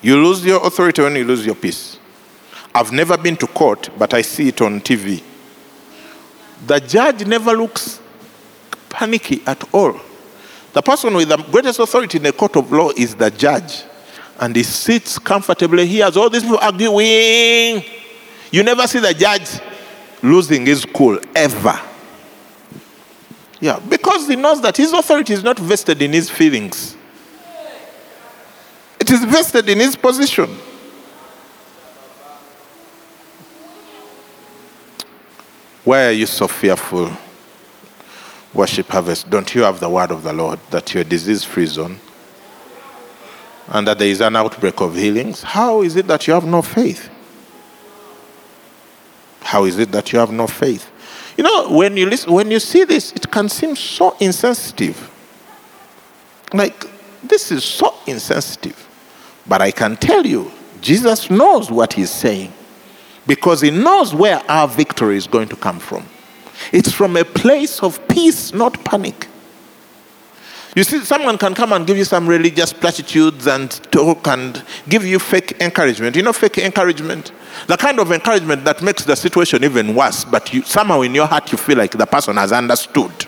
You 0.00 0.16
lose 0.16 0.42
your 0.42 0.66
authority 0.66 1.02
when 1.02 1.14
you 1.14 1.24
lose 1.24 1.44
your 1.44 1.56
peace. 1.56 1.98
I've 2.74 2.90
never 2.90 3.18
been 3.18 3.36
to 3.36 3.46
court, 3.46 3.90
but 3.98 4.14
I 4.14 4.22
see 4.22 4.48
it 4.48 4.62
on 4.62 4.80
TV. 4.80 5.22
The 6.66 6.80
judge 6.80 7.26
never 7.26 7.52
looks 7.52 8.00
panicky 8.88 9.42
at 9.46 9.62
all. 9.74 10.00
The 10.72 10.82
person 10.82 11.14
with 11.14 11.28
the 11.28 11.36
greatest 11.36 11.80
authority 11.80 12.18
in 12.18 12.26
a 12.26 12.32
court 12.32 12.56
of 12.56 12.70
law 12.70 12.90
is 12.96 13.14
the 13.14 13.30
judge. 13.30 13.82
And 14.38 14.54
he 14.54 14.62
sits 14.62 15.18
comfortably. 15.18 15.86
He 15.86 15.98
has 15.98 16.16
all 16.16 16.30
these 16.30 16.42
people 16.42 16.58
arguing. 16.58 17.84
You 18.52 18.62
never 18.62 18.86
see 18.86 19.00
the 19.00 19.12
judge 19.12 19.60
losing 20.22 20.66
his 20.66 20.84
cool 20.84 21.18
ever. 21.34 21.80
Yeah, 23.60 23.78
because 23.78 24.26
he 24.26 24.36
knows 24.36 24.60
that 24.62 24.76
his 24.76 24.92
authority 24.92 25.34
is 25.34 25.42
not 25.42 25.58
vested 25.58 26.00
in 26.00 26.12
his 26.12 26.30
feelings, 26.30 26.96
it 28.98 29.10
is 29.10 29.24
vested 29.24 29.68
in 29.68 29.78
his 29.78 29.96
position. 29.96 30.48
Why 35.84 36.06
are 36.06 36.12
you 36.12 36.26
so 36.26 36.46
fearful? 36.46 37.10
Worship 38.52 38.88
harvest. 38.88 39.30
Don't 39.30 39.54
you 39.54 39.62
have 39.62 39.80
the 39.80 39.88
word 39.88 40.10
of 40.10 40.22
the 40.22 40.32
Lord 40.32 40.58
that 40.70 40.92
you're 40.92 41.04
disease 41.04 41.44
free 41.44 41.66
zone 41.66 42.00
and 43.68 43.86
that 43.86 43.98
there 43.98 44.08
is 44.08 44.20
an 44.20 44.34
outbreak 44.36 44.80
of 44.80 44.96
healings? 44.96 45.42
How 45.42 45.82
is 45.82 45.96
it 45.96 46.06
that 46.08 46.26
you 46.26 46.34
have 46.34 46.44
no 46.44 46.60
faith? 46.62 47.08
How 49.42 49.64
is 49.64 49.78
it 49.78 49.92
that 49.92 50.12
you 50.12 50.18
have 50.18 50.32
no 50.32 50.46
faith? 50.46 50.90
You 51.36 51.44
know, 51.44 51.70
when 51.70 51.96
you 51.96 52.06
listen, 52.06 52.32
when 52.32 52.50
you 52.50 52.60
see 52.60 52.84
this, 52.84 53.12
it 53.12 53.30
can 53.30 53.48
seem 53.48 53.76
so 53.76 54.16
insensitive. 54.20 55.10
Like 56.52 56.86
this 57.22 57.50
is 57.52 57.64
so 57.64 57.94
insensitive. 58.06 58.88
But 59.46 59.62
I 59.62 59.70
can 59.70 59.96
tell 59.96 60.26
you, 60.26 60.50
Jesus 60.80 61.30
knows 61.30 61.70
what 61.70 61.92
he's 61.92 62.10
saying 62.10 62.52
because 63.26 63.60
he 63.60 63.70
knows 63.70 64.14
where 64.14 64.42
our 64.50 64.66
victory 64.66 65.16
is 65.16 65.26
going 65.26 65.48
to 65.48 65.56
come 65.56 65.78
from. 65.78 66.06
It's 66.72 66.92
from 66.92 67.16
a 67.16 67.24
place 67.24 67.82
of 67.82 68.06
peace, 68.08 68.52
not 68.52 68.84
panic. 68.84 69.28
You 70.76 70.84
see, 70.84 71.00
someone 71.00 71.36
can 71.36 71.54
come 71.54 71.72
and 71.72 71.84
give 71.84 71.96
you 71.96 72.04
some 72.04 72.28
religious 72.28 72.72
platitudes 72.72 73.48
and 73.48 73.70
talk 73.90 74.28
and 74.28 74.62
give 74.88 75.04
you 75.04 75.18
fake 75.18 75.60
encouragement. 75.60 76.14
You 76.14 76.22
know, 76.22 76.32
fake 76.32 76.58
encouragement? 76.58 77.32
The 77.66 77.76
kind 77.76 77.98
of 77.98 78.12
encouragement 78.12 78.64
that 78.64 78.80
makes 78.80 79.04
the 79.04 79.16
situation 79.16 79.64
even 79.64 79.96
worse, 79.96 80.24
but 80.24 80.52
you, 80.54 80.62
somehow 80.62 81.00
in 81.00 81.12
your 81.12 81.26
heart 81.26 81.50
you 81.50 81.58
feel 81.58 81.76
like 81.76 81.90
the 81.90 82.06
person 82.06 82.36
has 82.36 82.52
understood. 82.52 83.26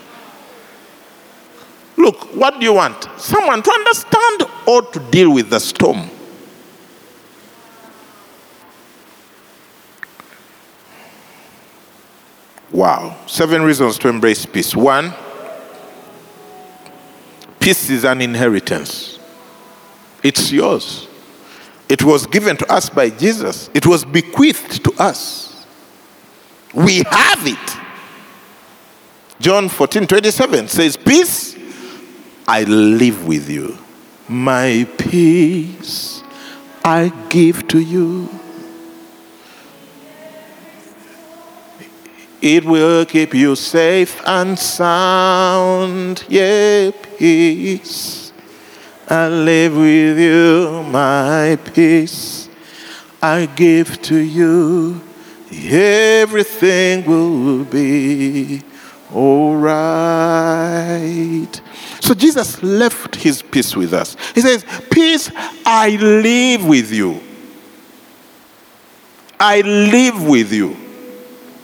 Look, 1.96 2.34
what 2.36 2.60
do 2.60 2.64
you 2.64 2.74
want? 2.74 3.08
Someone 3.18 3.62
to 3.62 3.70
understand 3.72 4.44
or 4.66 4.82
to 4.82 5.00
deal 5.10 5.34
with 5.34 5.50
the 5.50 5.58
storm. 5.58 6.08
Wow. 12.72 13.18
Seven 13.26 13.62
reasons 13.62 13.98
to 13.98 14.08
embrace 14.08 14.46
peace. 14.46 14.74
One, 14.74 15.12
peace 17.60 17.90
is 17.90 18.04
an 18.04 18.20
inheritance, 18.20 19.18
it's 20.22 20.50
yours. 20.50 21.06
It 21.88 22.02
was 22.02 22.26
given 22.26 22.56
to 22.56 22.72
us 22.72 22.88
by 22.88 23.10
Jesus, 23.10 23.68
it 23.74 23.86
was 23.86 24.04
bequeathed 24.04 24.82
to 24.84 24.92
us. 24.94 25.66
We 26.72 27.02
have 27.10 27.46
it. 27.46 27.78
John 29.38 29.68
14 29.68 30.06
27 30.06 30.68
says, 30.68 30.96
Peace 30.96 31.56
I 32.48 32.64
live 32.64 33.26
with 33.26 33.50
you, 33.50 33.76
my 34.28 34.88
peace 34.96 36.22
I 36.84 37.12
give 37.28 37.68
to 37.68 37.78
you. 37.78 38.28
It 42.42 42.64
will 42.64 43.06
keep 43.06 43.34
you 43.34 43.54
safe 43.54 44.20
and 44.26 44.58
sound. 44.58 46.24
Yeah, 46.28 46.90
peace. 47.16 48.32
I 49.08 49.28
live 49.28 49.76
with 49.76 50.18
you, 50.18 50.82
my 50.90 51.56
peace. 51.72 52.48
I 53.22 53.46
give 53.46 54.02
to 54.02 54.16
you. 54.16 55.00
Everything 55.52 57.04
will 57.04 57.64
be 57.64 58.62
all 59.14 59.54
right. 59.56 61.48
So 62.00 62.12
Jesus 62.12 62.60
left 62.62 63.14
his 63.14 63.40
peace 63.42 63.76
with 63.76 63.92
us. 63.92 64.16
He 64.34 64.40
says, 64.40 64.64
Peace 64.90 65.30
I 65.64 65.90
live 65.90 66.66
with 66.66 66.90
you. 66.90 67.20
I 69.38 69.60
live 69.60 70.26
with 70.26 70.52
you. 70.52 70.70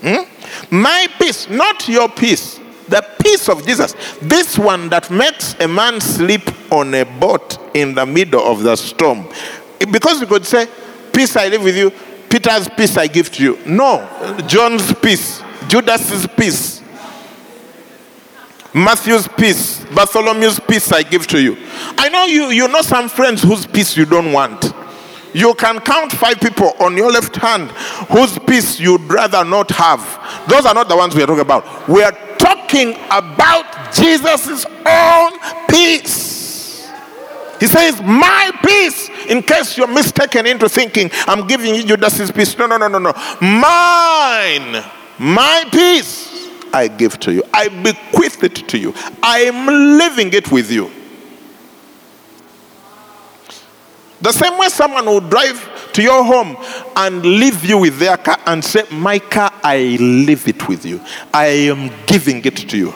Hmm? 0.03 0.28
My 0.71 1.09
peace, 1.19 1.49
not 1.49 1.89
your 1.89 2.09
peace. 2.09 2.61
The 2.89 3.05
peace 3.23 3.49
of 3.49 3.67
Jesus. 3.67 3.95
This 4.23 4.59
one 4.59 4.89
that 4.89 5.11
makes 5.11 5.55
a 5.61 5.69
man 5.69 6.01
sleep 6.01 6.43
on 6.73 6.95
a 6.95 7.05
boat 7.05 7.59
in 7.75 7.95
the 7.95 8.07
middle 8.07 8.41
of 8.41 8.63
the 8.63 8.77
storm. 8.77 9.29
Because 9.91 10.21
you 10.21 10.27
could 10.27 10.47
say, 10.47 10.67
Peace 11.13 11.37
I 11.37 11.49
live 11.49 11.63
with 11.65 11.77
you, 11.77 11.91
Peter's 12.31 12.69
peace 12.69 12.97
I 12.97 13.07
give 13.07 13.31
to 13.33 13.43
you. 13.43 13.59
No, 13.67 14.09
John's 14.47 14.95
peace, 14.95 15.43
Judas's 15.67 16.27
peace, 16.29 16.83
Matthew's 18.73 19.27
peace, 19.27 19.81
Bartholomew's 19.87 20.61
peace 20.61 20.93
I 20.93 21.03
give 21.03 21.27
to 21.29 21.41
you. 21.41 21.57
I 21.99 22.09
know 22.09 22.25
you, 22.27 22.51
you 22.51 22.69
know 22.69 22.83
some 22.83 23.09
friends 23.09 23.43
whose 23.43 23.67
peace 23.67 23.97
you 23.97 24.05
don't 24.05 24.33
want. 24.33 24.73
You 25.35 25.55
can 25.55 25.81
count 25.81 26.13
five 26.13 26.41
people 26.41 26.73
on 26.81 26.97
your 26.97 27.11
left 27.11 27.37
hand 27.37 27.71
whose 28.11 28.39
peace 28.41 28.81
you'd 28.81 29.03
rather 29.03 29.45
not 29.45 29.71
have. 29.73 30.01
Those 30.49 30.67
are 30.67 30.75
not 30.75 30.89
the 30.89 30.97
ones 30.97 31.15
we 31.15 31.23
are 31.23 31.27
talking 31.27 31.41
about. 31.41 31.89
We 31.89 32.03
are 32.03 32.13
talking 32.39 32.95
about 33.11 33.93
Jesus' 33.93 34.65
own 34.87 35.33
peace. 35.69 36.89
He 37.61 37.67
says, 37.67 38.01
My 38.01 38.53
peace, 38.65 39.09
in 39.29 39.43
case 39.43 39.77
you're 39.77 39.89
mistaken 39.89 40.47
into 40.47 40.69
thinking 40.69 41.11
I'm 41.27 41.47
giving 41.47 41.75
you 41.75 41.85
Judas's 41.85 42.31
peace. 42.31 42.57
No, 42.57 42.67
no, 42.67 42.77
no, 42.77 42.89
no, 42.89 42.99
no. 42.99 43.13
Mine, 43.41 44.85
my 45.19 45.69
peace, 45.73 46.49
I 46.73 46.89
give 46.89 47.19
to 47.21 47.33
you. 47.33 47.43
I 47.53 47.69
bequeath 47.69 48.43
it 48.45 48.69
to 48.69 48.79
you. 48.79 48.95
I 49.23 49.41
am 49.41 49.67
living 49.99 50.33
it 50.33 50.51
with 50.53 50.71
you. 50.71 50.91
The 54.21 54.33
same 54.33 54.59
way 54.59 54.69
someone 54.69 55.07
will 55.07 55.21
drive 55.21 55.93
to 55.93 56.03
your 56.03 56.25
home 56.25 56.57
and 56.97 57.25
leave 57.25 57.65
you 57.65 57.79
with 57.79 57.99
their 57.99 58.17
car 58.17 58.39
and 58.47 58.65
say, 58.65 58.85
My 58.91 59.19
car, 59.19 59.53
I 59.63 59.97
leave 60.01 60.49
it 60.49 60.69
with 60.69 60.85
you. 60.85 61.01
I 61.33 61.47
am 61.47 61.91
giving 62.07 62.45
it 62.45 62.57
to 62.57 62.77
you. 62.77 62.93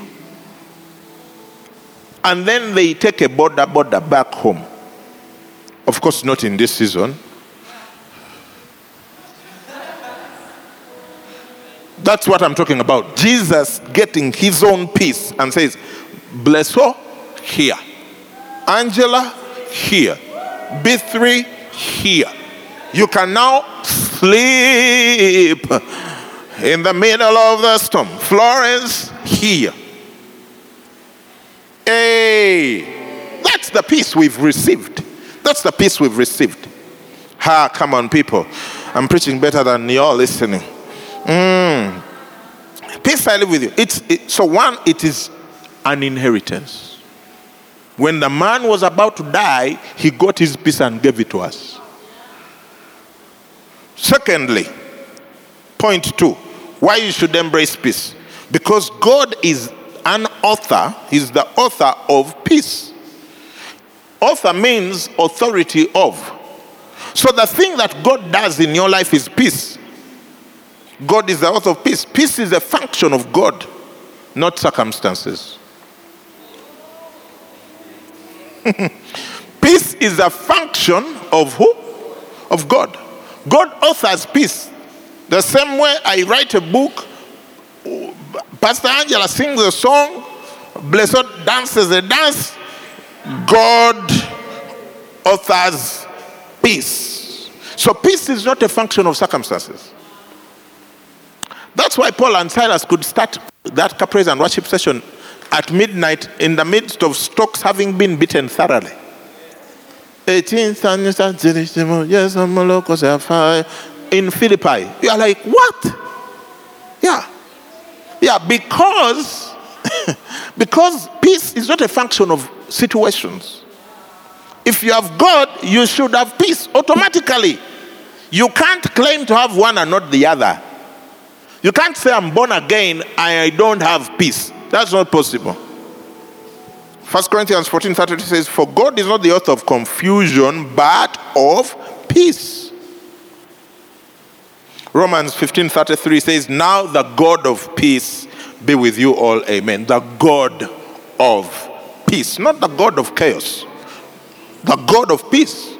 And 2.24 2.46
then 2.46 2.74
they 2.74 2.94
take 2.94 3.20
a 3.20 3.28
boda 3.28 3.66
boda 3.66 4.08
back 4.08 4.32
home. 4.34 4.64
Of 5.86 6.00
course, 6.00 6.24
not 6.24 6.44
in 6.44 6.56
this 6.56 6.74
season. 6.74 7.16
That's 11.98 12.26
what 12.26 12.42
I'm 12.42 12.54
talking 12.54 12.80
about. 12.80 13.16
Jesus 13.16 13.80
getting 13.92 14.32
his 14.32 14.64
own 14.64 14.88
peace 14.88 15.32
and 15.38 15.52
says, 15.52 15.76
Blessed 16.32 16.78
here. 17.42 17.76
Angela 18.66 19.34
here. 19.70 20.18
B3 20.82 21.44
here. 21.72 22.32
You 22.92 23.06
can 23.06 23.32
now 23.32 23.82
sleep 23.82 25.70
in 26.62 26.82
the 26.82 26.94
middle 26.94 27.36
of 27.36 27.62
the 27.62 27.78
storm. 27.78 28.06
Florence 28.06 29.10
here. 29.24 29.72
Hey, 31.84 33.40
that's 33.42 33.70
the 33.70 33.82
peace 33.82 34.14
we've 34.14 34.38
received. 34.40 35.04
That's 35.42 35.62
the 35.62 35.72
peace 35.72 35.98
we've 35.98 36.16
received. 36.16 36.68
Ha, 37.38 37.68
come 37.74 37.94
on, 37.94 38.08
people. 38.08 38.46
I'm 38.94 39.08
preaching 39.08 39.40
better 39.40 39.64
than 39.64 39.88
you're 39.88 40.14
listening. 40.14 40.60
Mm. 41.24 42.02
Peace 43.02 43.26
I 43.26 43.36
live 43.36 43.50
with 43.50 43.62
you. 43.64 43.72
It's 43.76 44.02
it, 44.08 44.30
so 44.30 44.44
one, 44.44 44.76
it 44.86 45.02
is 45.02 45.30
an 45.84 46.02
inheritance. 46.02 46.91
When 47.96 48.20
the 48.20 48.30
man 48.30 48.64
was 48.64 48.82
about 48.82 49.16
to 49.18 49.22
die, 49.22 49.78
he 49.96 50.10
got 50.10 50.38
his 50.38 50.56
peace 50.56 50.80
and 50.80 51.02
gave 51.02 51.20
it 51.20 51.30
to 51.30 51.40
us. 51.40 51.78
Secondly, 53.96 54.66
point 55.78 56.16
two, 56.18 56.32
why 56.80 56.96
you 56.96 57.12
should 57.12 57.36
embrace 57.36 57.76
peace. 57.76 58.14
Because 58.50 58.90
God 59.00 59.34
is 59.42 59.72
an 60.04 60.26
author, 60.42 60.94
He's 61.08 61.30
the 61.30 61.46
author 61.56 61.94
of 62.08 62.44
peace. 62.44 62.92
Author 64.20 64.52
means 64.52 65.08
authority 65.18 65.88
of. 65.94 66.16
So 67.14 67.30
the 67.32 67.46
thing 67.46 67.76
that 67.76 68.02
God 68.02 68.32
does 68.32 68.58
in 68.60 68.74
your 68.74 68.88
life 68.88 69.12
is 69.14 69.28
peace. 69.28 69.78
God 71.06 71.28
is 71.28 71.40
the 71.40 71.48
author 71.48 71.70
of 71.70 71.84
peace. 71.84 72.04
Peace 72.04 72.38
is 72.38 72.52
a 72.52 72.60
function 72.60 73.12
of 73.12 73.32
God, 73.32 73.66
not 74.34 74.58
circumstances. 74.58 75.58
peace 79.60 79.94
is 79.94 80.18
a 80.18 80.30
function 80.30 81.04
of 81.32 81.54
who? 81.54 81.74
Of 82.50 82.68
God. 82.68 82.96
God 83.48 83.72
authors 83.82 84.26
peace. 84.26 84.70
The 85.28 85.40
same 85.40 85.78
way 85.78 85.96
I 86.04 86.22
write 86.24 86.54
a 86.54 86.60
book, 86.60 87.06
Pastor 88.60 88.88
Angela 88.88 89.26
sings 89.28 89.60
a 89.60 89.72
song, 89.72 90.24
Blessed 90.84 91.24
dances 91.44 91.90
a 91.90 92.02
dance, 92.02 92.56
God 93.46 94.10
authors 95.24 96.06
peace. 96.62 97.50
So 97.76 97.94
peace 97.94 98.28
is 98.28 98.44
not 98.44 98.62
a 98.62 98.68
function 98.68 99.06
of 99.06 99.16
circumstances. 99.16 99.92
That's 101.74 101.96
why 101.96 102.10
Paul 102.10 102.36
and 102.36 102.50
Silas 102.50 102.84
could 102.84 103.04
start 103.04 103.38
that 103.64 103.98
praise 104.10 104.28
and 104.28 104.38
worship 104.38 104.66
session 104.66 105.02
at 105.52 105.70
midnight 105.70 106.28
in 106.40 106.56
the 106.56 106.64
midst 106.64 107.02
of 107.02 107.14
stocks 107.16 107.62
having 107.62 107.96
been 107.96 108.16
beaten 108.16 108.48
thoroughly. 108.48 108.90
18th 110.26 112.08
yes, 112.08 112.36
in 114.10 114.30
Philippi. 114.30 114.90
You 115.02 115.10
are 115.10 115.18
like, 115.18 115.38
what? 115.42 115.86
Yeah. 117.02 117.26
Yeah, 118.20 118.38
because 118.38 119.52
because 120.56 121.08
peace 121.20 121.54
is 121.54 121.68
not 121.68 121.80
a 121.80 121.88
function 121.88 122.30
of 122.30 122.48
situations. 122.68 123.62
If 124.64 124.82
you 124.82 124.92
have 124.92 125.18
God, 125.18 125.48
you 125.62 125.86
should 125.86 126.14
have 126.14 126.38
peace 126.38 126.68
automatically. 126.74 127.58
You 128.30 128.48
can't 128.48 128.82
claim 128.94 129.26
to 129.26 129.34
have 129.34 129.56
one 129.56 129.76
and 129.76 129.90
not 129.90 130.10
the 130.10 130.24
other. 130.26 130.62
You 131.62 131.72
can't 131.72 131.96
say 131.96 132.12
I'm 132.12 132.32
born 132.32 132.52
again 132.52 133.02
I 133.18 133.50
don't 133.50 133.82
have 133.82 134.16
peace. 134.18 134.52
That's 134.72 134.90
not 134.90 135.12
possible. 135.12 135.52
1 135.52 137.24
Corinthians 137.30 137.68
14 137.68 137.94
32 137.94 138.22
says, 138.22 138.48
For 138.48 138.66
God 138.66 138.98
is 138.98 139.06
not 139.06 139.22
the 139.22 139.32
author 139.32 139.52
of 139.52 139.66
confusion, 139.66 140.74
but 140.74 141.20
of 141.36 141.76
peace. 142.08 142.72
Romans 144.94 145.34
15 145.34 145.68
33 145.68 146.20
says, 146.20 146.48
Now 146.48 146.86
the 146.86 147.02
God 147.02 147.46
of 147.46 147.76
peace 147.76 148.26
be 148.64 148.74
with 148.74 148.96
you 148.96 149.14
all. 149.14 149.44
Amen. 149.44 149.84
The 149.84 150.00
God 150.18 150.70
of 151.20 151.70
peace, 152.08 152.38
not 152.38 152.58
the 152.58 152.68
God 152.68 152.98
of 152.98 153.14
chaos, 153.14 153.66
the 154.64 154.76
God 154.76 155.12
of 155.12 155.30
peace. 155.30 155.76